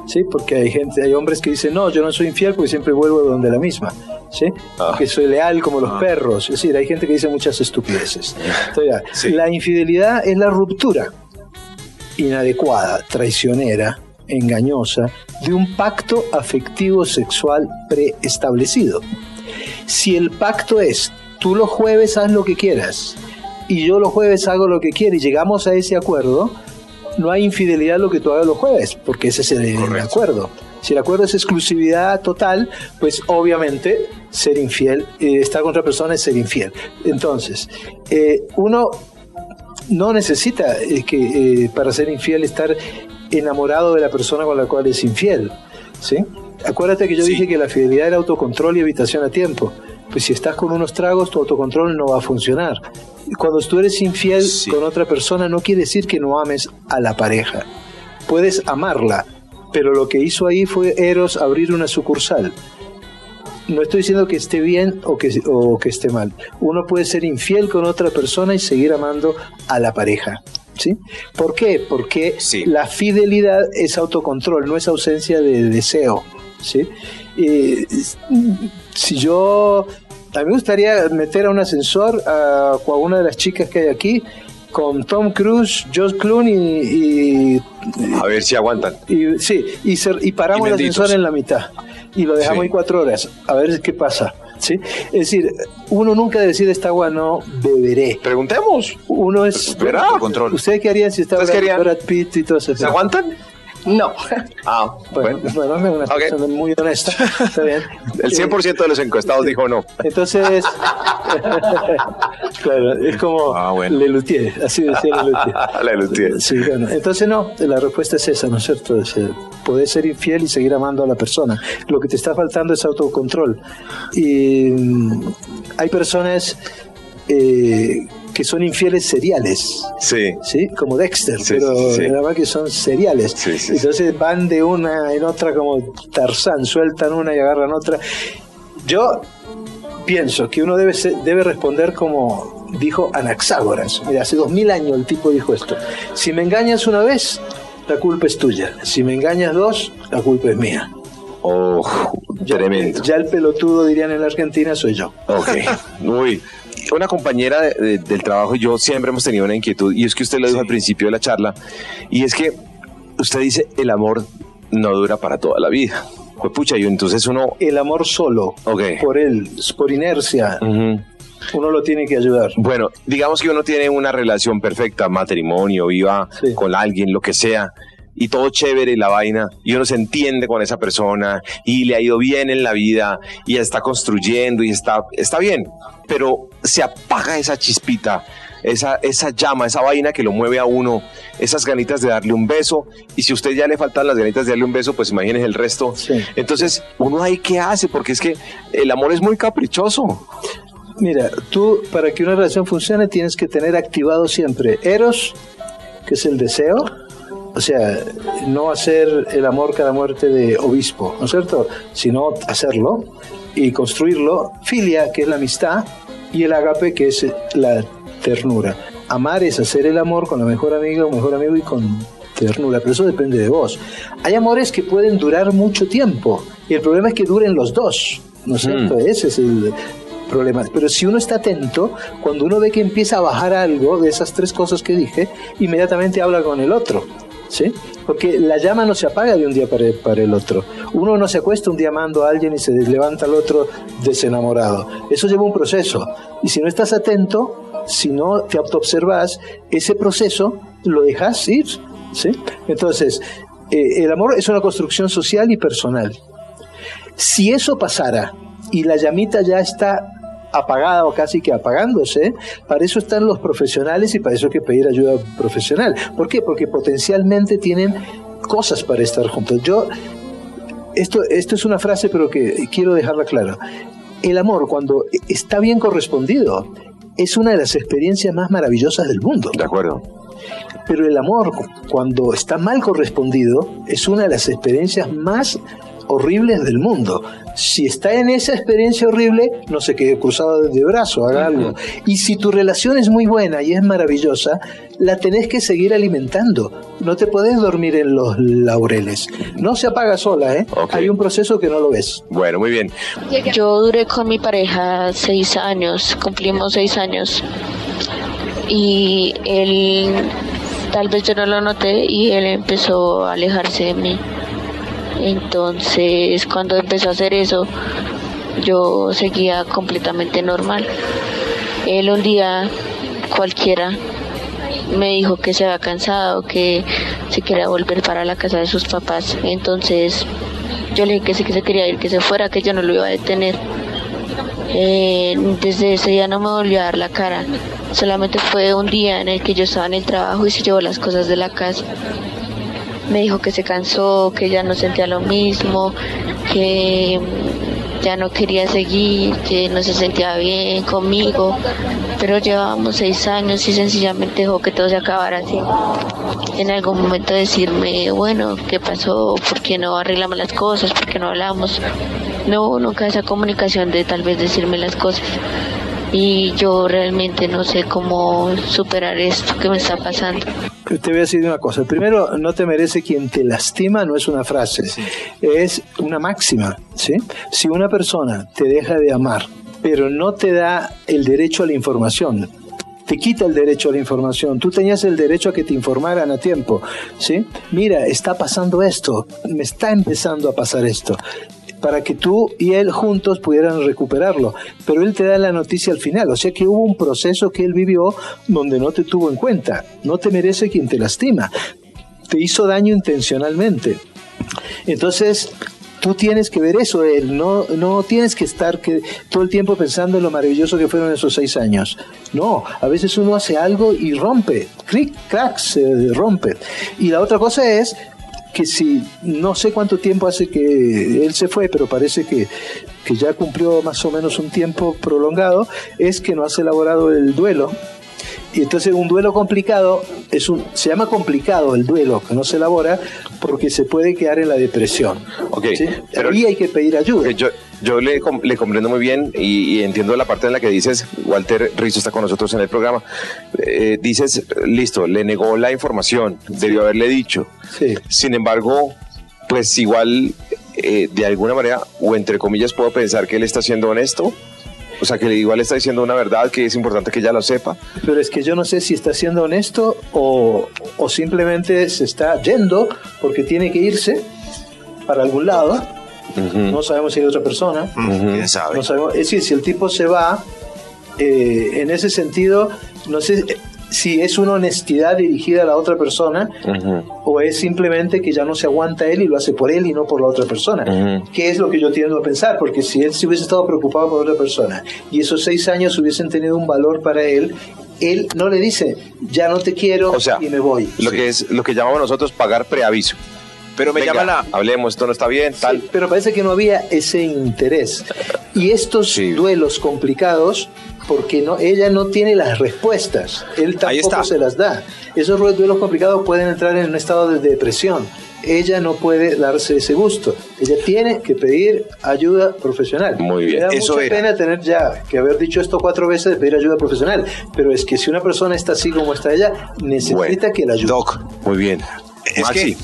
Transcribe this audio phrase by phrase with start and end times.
[0.05, 0.23] ¿sí?
[0.29, 3.23] Porque hay gente, hay hombres que dicen, no, yo no soy infiel porque siempre vuelvo
[3.23, 3.91] donde la misma,
[4.31, 4.45] ¿sí?
[4.77, 4.93] Ah.
[4.95, 5.99] Que soy leal como los ah.
[5.99, 6.45] perros.
[6.45, 8.35] Es decir, hay gente que dice muchas estupideces.
[8.67, 11.07] Entonces, La infidelidad es la ruptura
[12.17, 15.12] inadecuada, traicionera, engañosa
[15.45, 19.01] de un pacto afectivo sexual preestablecido.
[19.86, 23.15] Si el pacto es, tú los jueves haz lo que quieras
[23.67, 26.51] y yo los jueves hago lo que quiero y llegamos a ese acuerdo,
[27.17, 30.49] no hay infidelidad lo que tú hagas los jueves, porque ese es el, acuerdo.
[30.81, 36.15] Si el acuerdo es exclusividad total, pues obviamente ser infiel, eh, estar con otra persona
[36.15, 36.73] es ser infiel.
[37.05, 37.69] Entonces,
[38.09, 38.89] eh, uno
[39.89, 42.75] no necesita eh, que para ser infiel estar
[43.39, 45.51] enamorado de la persona con la cual es infiel.
[45.99, 46.17] ¿sí?
[46.65, 49.73] Acuérdate que yo dije que la fidelidad era autocontrol y evitación a tiempo.
[50.11, 52.77] Pues si estás con unos tragos, tu autocontrol no va a funcionar.
[53.37, 57.17] Cuando tú eres infiel con otra persona, no quiere decir que no ames a la
[57.17, 57.65] pareja.
[58.27, 59.25] Puedes amarla,
[59.71, 62.53] pero lo que hizo ahí fue Eros abrir una sucursal.
[63.67, 66.33] No estoy diciendo que esté bien o que, o que esté mal.
[66.59, 69.35] Uno puede ser infiel con otra persona y seguir amando
[69.67, 70.43] a la pareja.
[70.77, 70.97] ¿Sí?
[71.36, 71.86] ¿Por qué?
[71.88, 76.23] Porque la fidelidad es autocontrol, no es ausencia de deseo.
[76.62, 76.88] ¿sí?
[78.93, 79.88] si yo
[80.36, 83.79] a mí me gustaría meter a un ascensor a, a una de las chicas que
[83.79, 84.23] hay aquí
[84.71, 87.62] con Tom Cruise, George Clooney y,
[88.15, 88.95] a ver si aguantan.
[89.07, 91.67] Y, sí, y, y paramos el ascensor en la mitad
[92.15, 94.33] y lo dejamos ahí cuatro horas a ver qué pasa.
[94.63, 94.80] ¿Sí?
[95.08, 95.52] Es decir,
[95.89, 98.19] uno nunca decide esta agua no beberé.
[98.21, 98.97] Preguntemos.
[99.08, 99.78] Uno es.
[99.78, 100.08] Verá.
[100.19, 100.54] Control.
[100.54, 102.76] ¿Ustedes qué harían si estaba Brad Pitt y todo eso?
[102.76, 103.36] ¿Se aguantan?
[103.85, 104.13] No.
[104.65, 105.39] Ah, bueno.
[105.53, 107.11] Bueno, es una persona muy honesta.
[107.43, 107.81] Está bien.
[108.21, 109.83] El 100% de los encuestados dijo no.
[110.03, 110.63] Entonces,
[112.61, 113.97] claro, es como ah, bueno.
[113.97, 115.55] Lelutier, así decía Lelutier.
[115.83, 116.33] Lelutier.
[116.43, 116.89] Sí, bueno.
[116.89, 118.99] Entonces, no, la respuesta es esa, ¿no es cierto?
[118.99, 119.15] Es,
[119.63, 121.59] poder ser infiel y seguir amando a la persona.
[121.87, 123.59] Lo que te está faltando es autocontrol.
[124.13, 125.33] Y mm,
[125.77, 126.57] hay personas
[127.27, 129.83] eh, que son infieles seriales.
[129.99, 130.33] Sí.
[130.43, 130.67] ¿Sí?
[130.69, 133.35] Como Dexter, pero la verdad que son seriales.
[133.69, 137.99] Entonces van de una en otra como Tarzán, sueltan una y agarran otra.
[138.85, 139.21] Yo
[140.05, 140.93] pienso que uno debe,
[141.23, 144.01] debe responder como dijo Anaxágoras.
[144.07, 145.75] Mira, hace dos mil años el tipo dijo esto.
[146.13, 147.39] Si me engañas una vez,
[147.87, 148.73] la culpa es tuya.
[148.83, 150.91] Si me engañas dos, la culpa es mía.
[151.41, 151.85] Oh,
[152.47, 153.03] tremendo.
[153.03, 155.13] Ya el pelotudo, dirían en la Argentina, soy yo.
[155.27, 155.49] Ok,
[155.99, 156.41] muy
[156.91, 160.39] una compañera del trabajo y yo siempre hemos tenido una inquietud, y es que usted
[160.39, 161.53] lo dijo al principio de la charla,
[162.09, 162.51] y es que
[163.17, 164.25] usted dice, el amor
[164.71, 166.05] no dura para toda la vida.
[166.39, 167.55] Pues pucha, y entonces uno...
[167.59, 170.57] El amor solo, por él, por inercia.
[171.53, 172.51] Uno lo tiene que ayudar.
[172.57, 177.73] Bueno, digamos que uno tiene una relación perfecta, matrimonio, viva con alguien, lo que sea,
[178.15, 182.02] y todo chévere la vaina y uno se entiende con esa persona y le ha
[182.02, 185.65] ido bien en la vida y está construyendo y está, está bien,
[186.08, 188.26] pero se apaga esa chispita,
[188.62, 191.02] esa, esa llama, esa vaina que lo mueve a uno,
[191.39, 194.45] esas ganitas de darle un beso y si a usted ya le faltan las ganitas
[194.45, 195.93] de darle un beso, pues imagínese el resto.
[196.36, 198.38] Entonces, uno ahí qué hace, porque es que
[198.71, 200.28] el amor es muy caprichoso.
[200.99, 205.34] Mira, tú para que una relación funcione tienes que tener activado siempre Eros,
[206.06, 206.86] que es el deseo,
[207.55, 207.99] o sea,
[208.47, 211.67] no hacer el amor cada muerte de obispo, ¿no es cierto?
[211.93, 213.03] Sino hacerlo
[213.55, 214.53] y construirlo.
[214.63, 215.85] Filia, que es la amistad,
[216.31, 217.85] y el agape, que es la
[218.23, 218.75] ternura.
[219.07, 221.99] Amar es hacer el amor con la mejor amiga o mejor amigo y con
[222.35, 223.79] ternura, pero eso depende de vos.
[224.23, 228.21] Hay amores que pueden durar mucho tiempo y el problema es que duren los dos,
[228.45, 228.97] ¿no es cierto?
[228.97, 229.71] Ese es el
[230.29, 230.63] problema.
[230.73, 234.33] Pero si uno está atento, cuando uno ve que empieza a bajar algo de esas
[234.33, 237.05] tres cosas que dije, inmediatamente habla con el otro.
[238.06, 240.63] Porque la llama no se apaga de un día para, el otro.
[240.93, 243.67] Uno no se acuesta un día amando a alguien y se levanta al otro
[244.03, 244.88] desenamorado.
[245.10, 246.06] Eso lleva un proceso.
[246.41, 251.65] Y si no estás atento, si no te autoobservas, ese proceso lo dejas ir.
[252.67, 253.21] Entonces,
[253.71, 256.15] eh, el amor es una construcción social y personal.
[257.15, 258.34] Si eso pasara
[258.71, 260.12] y la llamita ya está
[260.53, 262.33] apagada o casi que apagándose,
[262.67, 265.95] para eso están los profesionales y para eso hay que pedir ayuda profesional.
[266.15, 266.41] ¿Por qué?
[266.41, 267.95] Porque potencialmente tienen
[268.47, 269.61] cosas para estar juntos.
[269.63, 269.87] Yo,
[270.95, 273.57] esto, esto es una frase, pero que quiero dejarla clara.
[274.21, 276.67] El amor, cuando está bien correspondido,
[277.17, 279.51] es una de las experiencias más maravillosas del mundo.
[279.55, 280.01] De acuerdo.
[280.85, 281.51] Pero el amor,
[281.89, 285.59] cuando está mal correspondido, es una de las experiencias más
[286.07, 287.23] horribles del mundo.
[287.55, 291.73] Si está en esa experiencia horrible, no se quede cruzado de brazo, haga algo.
[292.05, 294.59] Y si tu relación es muy buena y es maravillosa,
[294.99, 296.71] la tenés que seguir alimentando.
[296.99, 299.27] No te podés dormir en los laureles.
[299.55, 300.65] No se apaga sola, ¿eh?
[300.91, 302.23] Hay un proceso que no lo ves.
[302.29, 302.91] Bueno, muy bien.
[303.53, 307.43] Yo duré con mi pareja seis años, cumplimos seis años.
[308.67, 310.11] Y él
[310.91, 314.19] tal vez yo no lo noté y él empezó a alejarse de mí.
[315.19, 317.67] Entonces, cuando empezó a hacer eso,
[318.63, 320.86] yo seguía completamente normal.
[321.88, 322.69] Él un día
[323.36, 323.91] cualquiera
[324.97, 326.84] me dijo que se había cansado, que
[327.30, 329.38] se quería volver para la casa de sus papás.
[329.43, 330.26] Entonces
[330.95, 332.82] yo le dije que sí que se quería ir, que se fuera, que yo no
[332.82, 333.56] lo iba a detener.
[334.69, 337.45] Eh, desde ese día no me volvió a dar la cara.
[337.91, 340.82] Solamente fue un día en el que yo estaba en el trabajo y se llevó
[340.82, 341.84] las cosas de la casa.
[343.09, 345.93] Me dijo que se cansó, que ya no sentía lo mismo,
[346.51, 347.19] que
[348.03, 351.55] ya no quería seguir, que no se sentía bien conmigo,
[352.19, 355.57] pero llevábamos seis años y sencillamente dejó que todo se acabara así.
[356.57, 359.35] En algún momento decirme, bueno, ¿qué pasó?
[359.47, 360.91] ¿Por qué no arreglamos las cosas?
[360.91, 361.81] ¿Por qué no hablamos?
[362.45, 365.25] No, nunca esa comunicación de tal vez decirme las cosas.
[366.11, 370.45] Y yo realmente no sé cómo superar esto que me está pasando.
[371.01, 371.84] Te voy a decir una cosa.
[371.84, 374.84] Primero, no te merece quien te lastima, no es una frase,
[375.41, 376.77] es una máxima.
[376.95, 377.13] ¿sí?
[377.51, 379.45] Si una persona te deja de amar,
[379.82, 382.49] pero no te da el derecho a la información,
[383.06, 384.60] te quita el derecho a la información.
[384.60, 386.82] Tú tenías el derecho a que te informaran a tiempo,
[387.17, 387.45] ¿sí?
[387.71, 391.17] Mira, está pasando esto, me está empezando a pasar esto
[391.83, 394.55] para que tú y él juntos pudieran recuperarlo.
[394.85, 397.65] Pero él te da la noticia al final, o sea que hubo un proceso que
[397.65, 398.15] él vivió
[398.47, 399.83] donde no te tuvo en cuenta.
[400.05, 401.51] No te merece quien te lastima.
[402.29, 403.97] Te hizo daño intencionalmente.
[404.87, 405.51] Entonces,
[405.99, 409.75] tú tienes que ver eso, él, no, no tienes que estar que, todo el tiempo
[409.75, 411.97] pensando en lo maravilloso que fueron esos seis años.
[412.31, 416.55] No, a veces uno hace algo y rompe, cric, crack, se rompe.
[416.97, 417.93] Y la otra cosa es
[418.53, 422.47] que si no sé cuánto tiempo hace que él se fue, pero parece que,
[423.03, 427.35] que ya cumplió más o menos un tiempo prolongado, es que no has elaborado el
[427.35, 427.71] duelo
[428.53, 432.57] y entonces un duelo complicado es un, se llama complicado el duelo que no se
[432.57, 432.99] elabora
[433.41, 435.19] porque se puede quedar en la depresión.
[435.49, 435.65] Ok,
[436.13, 437.31] pero ahí hay que pedir ayuda.
[437.31, 437.47] Yo,
[437.83, 441.71] yo le, le, comprendo muy bien y, entiendo la parte en la que dices, Walter
[441.75, 443.03] Rizzo está con nosotros en el programa,
[443.59, 447.47] eh, dices, listo, le negó la información, debió haberle dicho.
[447.77, 447.95] Sí.
[448.09, 448.93] Sin embargo,
[449.49, 450.33] pues igual,
[450.75, 454.33] eh, de alguna manera, o entre comillas, puedo pensar que él está siendo honesto
[455.01, 457.75] o sea, que igual está diciendo una verdad que es importante que ella lo sepa.
[458.05, 462.41] Pero es que yo no sé si está siendo honesto o, o simplemente se está
[462.41, 462.87] yendo
[463.19, 464.21] porque tiene que irse
[465.05, 465.85] para algún lado.
[466.53, 467.91] No sabemos si hay otra persona.
[467.93, 468.75] ¿Quién sabe?
[468.75, 469.13] No sabemos.
[469.13, 470.43] Es decir, si el tipo se va,
[471.17, 472.69] eh, en ese sentido,
[473.07, 473.45] no sé,
[473.93, 476.49] si es una honestidad dirigida a la otra persona
[477.25, 479.93] o es simplemente que ya no se aguanta él y lo hace por él y
[479.93, 481.23] no por la otra persona.
[481.31, 482.57] ¿Qué es lo que yo tiendo a pensar?
[482.57, 486.29] Porque si él se hubiese estado preocupado por otra persona y esos seis años hubiesen
[486.29, 487.53] tenido un valor para él,
[487.99, 490.89] él no le dice, ya no te quiero y me voy.
[490.97, 493.15] Lo que es lo que llamamos nosotros pagar preaviso.
[493.75, 494.45] Pero me llama la...
[494.51, 495.81] Hablemos, esto no está bien, tal.
[495.91, 498.05] pero parece que no había ese interés.
[498.53, 500.69] Y estos duelos complicados
[501.07, 504.83] porque no, ella no tiene las respuestas, él tampoco se las da.
[505.15, 508.07] Esos duelos complicados pueden entrar en un estado de depresión.
[508.45, 510.36] Ella no puede darse ese gusto.
[510.59, 513.17] Ella tiene que pedir ayuda profesional.
[513.17, 513.59] Muy bien.
[513.59, 516.55] Me da Eso mucha pena tener ya que haber dicho esto cuatro veces de pedir
[516.55, 517.25] ayuda profesional.
[517.55, 520.88] Pero es que si una persona está así como está ella, necesita que la ayude.
[520.88, 521.81] Doc, muy bien.
[522.36, 522.75] Es que,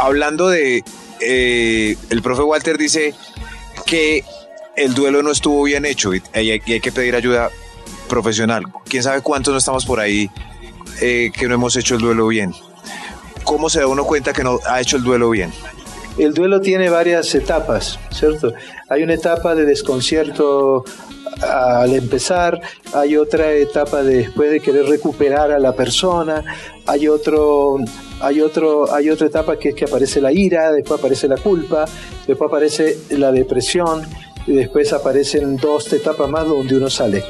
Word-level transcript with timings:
hablando 0.00 0.48
de. 0.48 0.84
Eh, 1.20 1.96
el 2.08 2.22
profe 2.22 2.42
Walter 2.42 2.78
dice 2.78 3.14
que 3.84 4.24
el 4.76 4.94
duelo 4.94 5.22
no 5.22 5.30
estuvo 5.30 5.62
bien 5.64 5.84
hecho 5.84 6.14
y 6.14 6.22
hay, 6.32 6.60
que 6.60 6.92
pedir 6.92 7.14
ayuda 7.14 7.50
profesional. 8.08 8.64
¿Quién 8.88 9.02
sabe 9.02 9.20
cuántos 9.20 9.52
no 9.52 9.58
estamos 9.58 9.84
por 9.84 10.00
ahí 10.00 10.30
eh, 11.02 11.30
que 11.36 11.46
no 11.46 11.54
hemos 11.54 11.76
hecho 11.76 11.96
el 11.96 12.00
duelo 12.00 12.26
bien? 12.28 12.54
¿Cómo 13.44 13.68
se 13.68 13.80
da 13.80 13.86
uno 13.86 14.04
cuenta 14.04 14.32
que 14.32 14.42
no 14.42 14.60
ha 14.66 14.80
hecho 14.80 14.96
el 14.96 15.02
duelo 15.02 15.28
bien? 15.30 15.52
El 16.18 16.34
duelo 16.34 16.60
tiene 16.60 16.88
varias 16.88 17.34
etapas, 17.34 17.98
¿cierto? 18.10 18.52
Hay 18.88 19.02
una 19.02 19.14
etapa 19.14 19.54
de 19.54 19.64
desconcierto 19.64 20.84
al 21.42 21.94
empezar, 21.94 22.60
hay 22.92 23.16
otra 23.16 23.52
etapa 23.52 24.02
después 24.02 24.50
de 24.50 24.60
querer 24.60 24.86
recuperar 24.86 25.52
a 25.52 25.58
la 25.58 25.72
persona, 25.74 26.44
hay 26.86 27.08
otro 27.08 27.78
hay 28.20 28.40
otro 28.40 28.92
hay 28.92 29.10
otra 29.10 29.26
etapa 29.26 29.58
que 29.58 29.70
es 29.70 29.74
que 29.74 29.84
aparece 29.84 30.20
la 30.20 30.32
ira, 30.32 30.72
después 30.72 30.98
aparece 31.00 31.28
la 31.28 31.36
culpa, 31.36 31.84
después 32.26 32.48
aparece 32.48 32.98
la 33.10 33.32
depresión, 33.32 34.02
y 34.46 34.52
después 34.52 34.92
aparecen 34.92 35.56
dos 35.56 35.92
etapas 35.92 36.28
más 36.28 36.46
donde 36.46 36.76
uno 36.76 36.90
sale. 36.90 37.24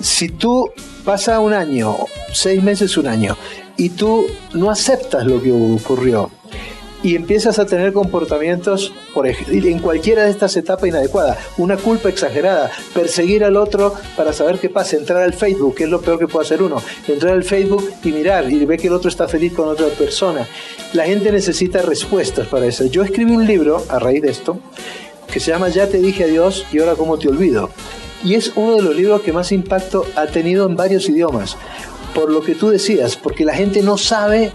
Si 0.00 0.28
tú 0.28 0.70
pasa 1.04 1.40
un 1.40 1.52
año, 1.52 1.96
seis 2.32 2.62
meses, 2.62 2.96
un 2.96 3.06
año, 3.06 3.36
y 3.76 3.90
tú 3.90 4.26
no 4.54 4.70
aceptas 4.70 5.26
lo 5.26 5.42
que 5.42 5.52
ocurrió 5.52 6.30
y 7.02 7.16
empiezas 7.16 7.58
a 7.58 7.66
tener 7.66 7.92
comportamientos 7.92 8.92
por 9.12 9.26
en 9.26 9.78
cualquiera 9.78 10.24
de 10.24 10.30
estas 10.30 10.56
etapas 10.56 10.88
inadecuadas, 10.88 11.38
una 11.58 11.76
culpa 11.76 12.08
exagerada, 12.08 12.70
perseguir 12.94 13.44
al 13.44 13.56
otro 13.56 13.94
para 14.16 14.32
saber 14.32 14.58
qué 14.58 14.68
pasa, 14.68 14.96
entrar 14.96 15.22
al 15.22 15.34
Facebook, 15.34 15.74
que 15.74 15.84
es 15.84 15.90
lo 15.90 16.00
peor 16.00 16.18
que 16.18 16.28
puede 16.28 16.46
hacer 16.46 16.62
uno, 16.62 16.82
entrar 17.08 17.34
al 17.34 17.44
Facebook 17.44 17.92
y 18.02 18.12
mirar 18.12 18.50
y 18.50 18.64
ver 18.64 18.78
que 18.78 18.88
el 18.88 18.92
otro 18.92 19.08
está 19.08 19.28
feliz 19.28 19.52
con 19.52 19.68
otra 19.68 19.88
persona. 19.88 20.46
La 20.92 21.04
gente 21.04 21.32
necesita 21.32 21.82
respuestas 21.82 22.46
para 22.48 22.66
eso. 22.66 22.84
Yo 22.86 23.02
escribí 23.02 23.32
un 23.32 23.46
libro 23.46 23.84
a 23.88 23.98
raíz 23.98 24.22
de 24.22 24.30
esto 24.30 24.58
que 25.32 25.40
se 25.40 25.50
llama 25.50 25.70
Ya 25.70 25.88
te 25.88 25.98
dije 25.98 26.24
adiós 26.24 26.66
y 26.72 26.78
ahora 26.78 26.94
cómo 26.94 27.18
te 27.18 27.28
olvido. 27.28 27.70
Y 28.22 28.34
es 28.34 28.52
uno 28.54 28.76
de 28.76 28.82
los 28.82 28.94
libros 28.94 29.22
que 29.22 29.32
más 29.32 29.50
impacto 29.50 30.06
ha 30.14 30.26
tenido 30.26 30.66
en 30.66 30.76
varios 30.76 31.08
idiomas, 31.08 31.56
por 32.14 32.30
lo 32.30 32.42
que 32.42 32.54
tú 32.54 32.68
decías, 32.68 33.16
porque 33.16 33.44
la 33.44 33.54
gente 33.54 33.82
no 33.82 33.98
sabe 33.98 34.52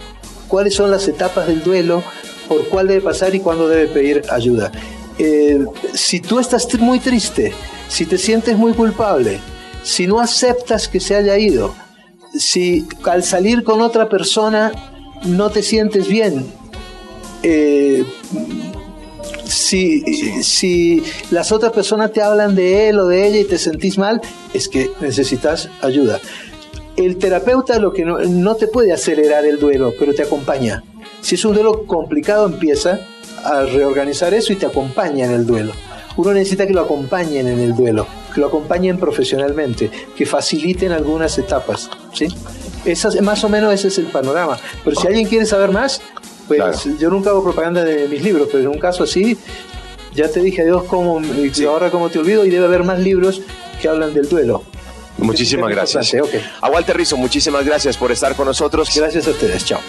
cuáles 0.48 0.76
son 0.76 0.92
las 0.92 1.08
etapas 1.08 1.48
del 1.48 1.64
duelo, 1.64 2.04
por 2.48 2.68
cuál 2.70 2.88
debe 2.88 3.02
pasar 3.02 3.34
y 3.36 3.40
cuándo 3.40 3.68
debe 3.68 3.88
pedir 3.88 4.24
ayuda. 4.30 4.72
Eh, 5.20 5.66
si 5.94 6.20
tú 6.20 6.40
estás 6.40 6.68
muy 6.80 7.00
triste, 7.00 7.54
si 7.88 8.06
te 8.06 8.18
sientes 8.18 8.58
muy 8.58 8.74
culpable, 8.74 9.40
si 9.84 10.06
no 10.06 10.20
aceptas 10.20 10.88
que 10.88 11.00
se 11.00 11.16
haya 11.16 11.38
ido, 11.38 11.74
si 12.38 12.88
al 13.04 13.24
salir 13.24 13.64
con 13.64 13.82
otra 13.82 14.10
persona 14.10 14.72
no 15.26 15.50
te 15.50 15.64
sientes 15.64 16.08
bien, 16.08 16.46
eh, 17.42 18.04
si, 19.46 20.02
si 20.44 21.04
las 21.32 21.52
otras 21.52 21.72
personas 21.72 22.12
te 22.12 22.22
hablan 22.22 22.56
de 22.56 22.90
él 22.90 23.00
o 23.00 23.08
de 23.08 23.28
ella 23.28 23.40
y 23.40 23.46
te 23.46 23.58
sentís 23.58 23.98
mal, 23.98 24.22
es 24.54 24.68
que 24.68 24.92
necesitas 25.02 25.70
ayuda. 25.82 26.20
El 26.96 27.18
terapeuta 27.18 27.80
lo 27.80 27.94
que 27.94 28.06
no, 28.06 28.20
no 28.20 28.56
te 28.56 28.68
puede 28.68 28.92
acelerar 28.92 29.46
el 29.46 29.60
duelo, 29.60 29.94
pero 29.98 30.14
te 30.14 30.24
acompaña. 30.24 30.84
Si 31.22 31.36
es 31.36 31.46
un 31.46 31.54
duelo 31.54 31.86
complicado, 31.86 32.46
empieza 32.46 33.00
a 33.44 33.62
reorganizar 33.62 34.34
eso 34.34 34.54
y 34.54 34.56
te 34.56 34.66
acompaña 34.66 35.26
en 35.26 35.32
el 35.32 35.46
duelo. 35.46 35.74
Uno 36.16 36.34
necesita 36.34 36.66
que 36.66 36.74
lo 36.74 36.82
acompañen 36.82 37.48
en 37.48 37.60
el 37.60 37.76
duelo, 37.76 38.08
que 38.34 38.42
lo 38.42 38.48
acompañen 38.48 38.98
profesionalmente, 38.98 39.92
que 40.16 40.26
faciliten 40.26 40.92
algunas 40.92 41.38
etapas. 41.38 41.90
¿sí? 42.14 42.28
Esas, 42.86 43.22
más 43.22 43.44
o 43.44 43.50
menos 43.50 43.74
ese 43.74 43.90
es 43.90 43.98
el 44.00 44.08
panorama. 44.08 44.58
Pero 44.84 45.00
si 45.00 45.08
alguien 45.08 45.28
quiere 45.28 45.46
saber 45.46 45.72
más, 45.72 46.02
pues 46.48 46.88
yo 47.00 47.10
nunca 47.10 47.30
hago 47.30 47.44
propaganda 47.44 47.84
de 47.84 48.08
mis 48.08 48.24
libros, 48.24 48.48
pero 48.52 48.64
en 48.64 48.70
un 48.70 48.80
caso 48.80 49.04
así, 49.04 49.38
ya 50.16 50.28
te 50.30 50.42
dije 50.42 50.64
adiós 50.64 50.84
como 50.84 51.22
y 51.22 51.66
ahora 51.66 51.92
como 51.92 52.10
te 52.10 52.18
olvido 52.18 52.46
y 52.46 52.50
debe 52.50 52.66
haber 52.66 52.84
más 52.84 53.00
libros 53.00 53.42
que 53.82 53.88
hablan 53.88 54.14
del 54.14 54.28
duelo. 54.28 54.64
Muchísimas 55.18 55.70
gracias. 55.70 56.14
A 56.62 56.70
Walter 56.70 56.98
Rizzo, 56.98 57.18
muchísimas 57.18 57.66
gracias 57.66 57.98
por 57.98 58.12
estar 58.12 58.36
con 58.36 58.48
nosotros. 58.48 58.90
Gracias 58.96 59.28
a 59.28 59.32
ustedes. 59.32 59.66
Chao. 59.66 59.80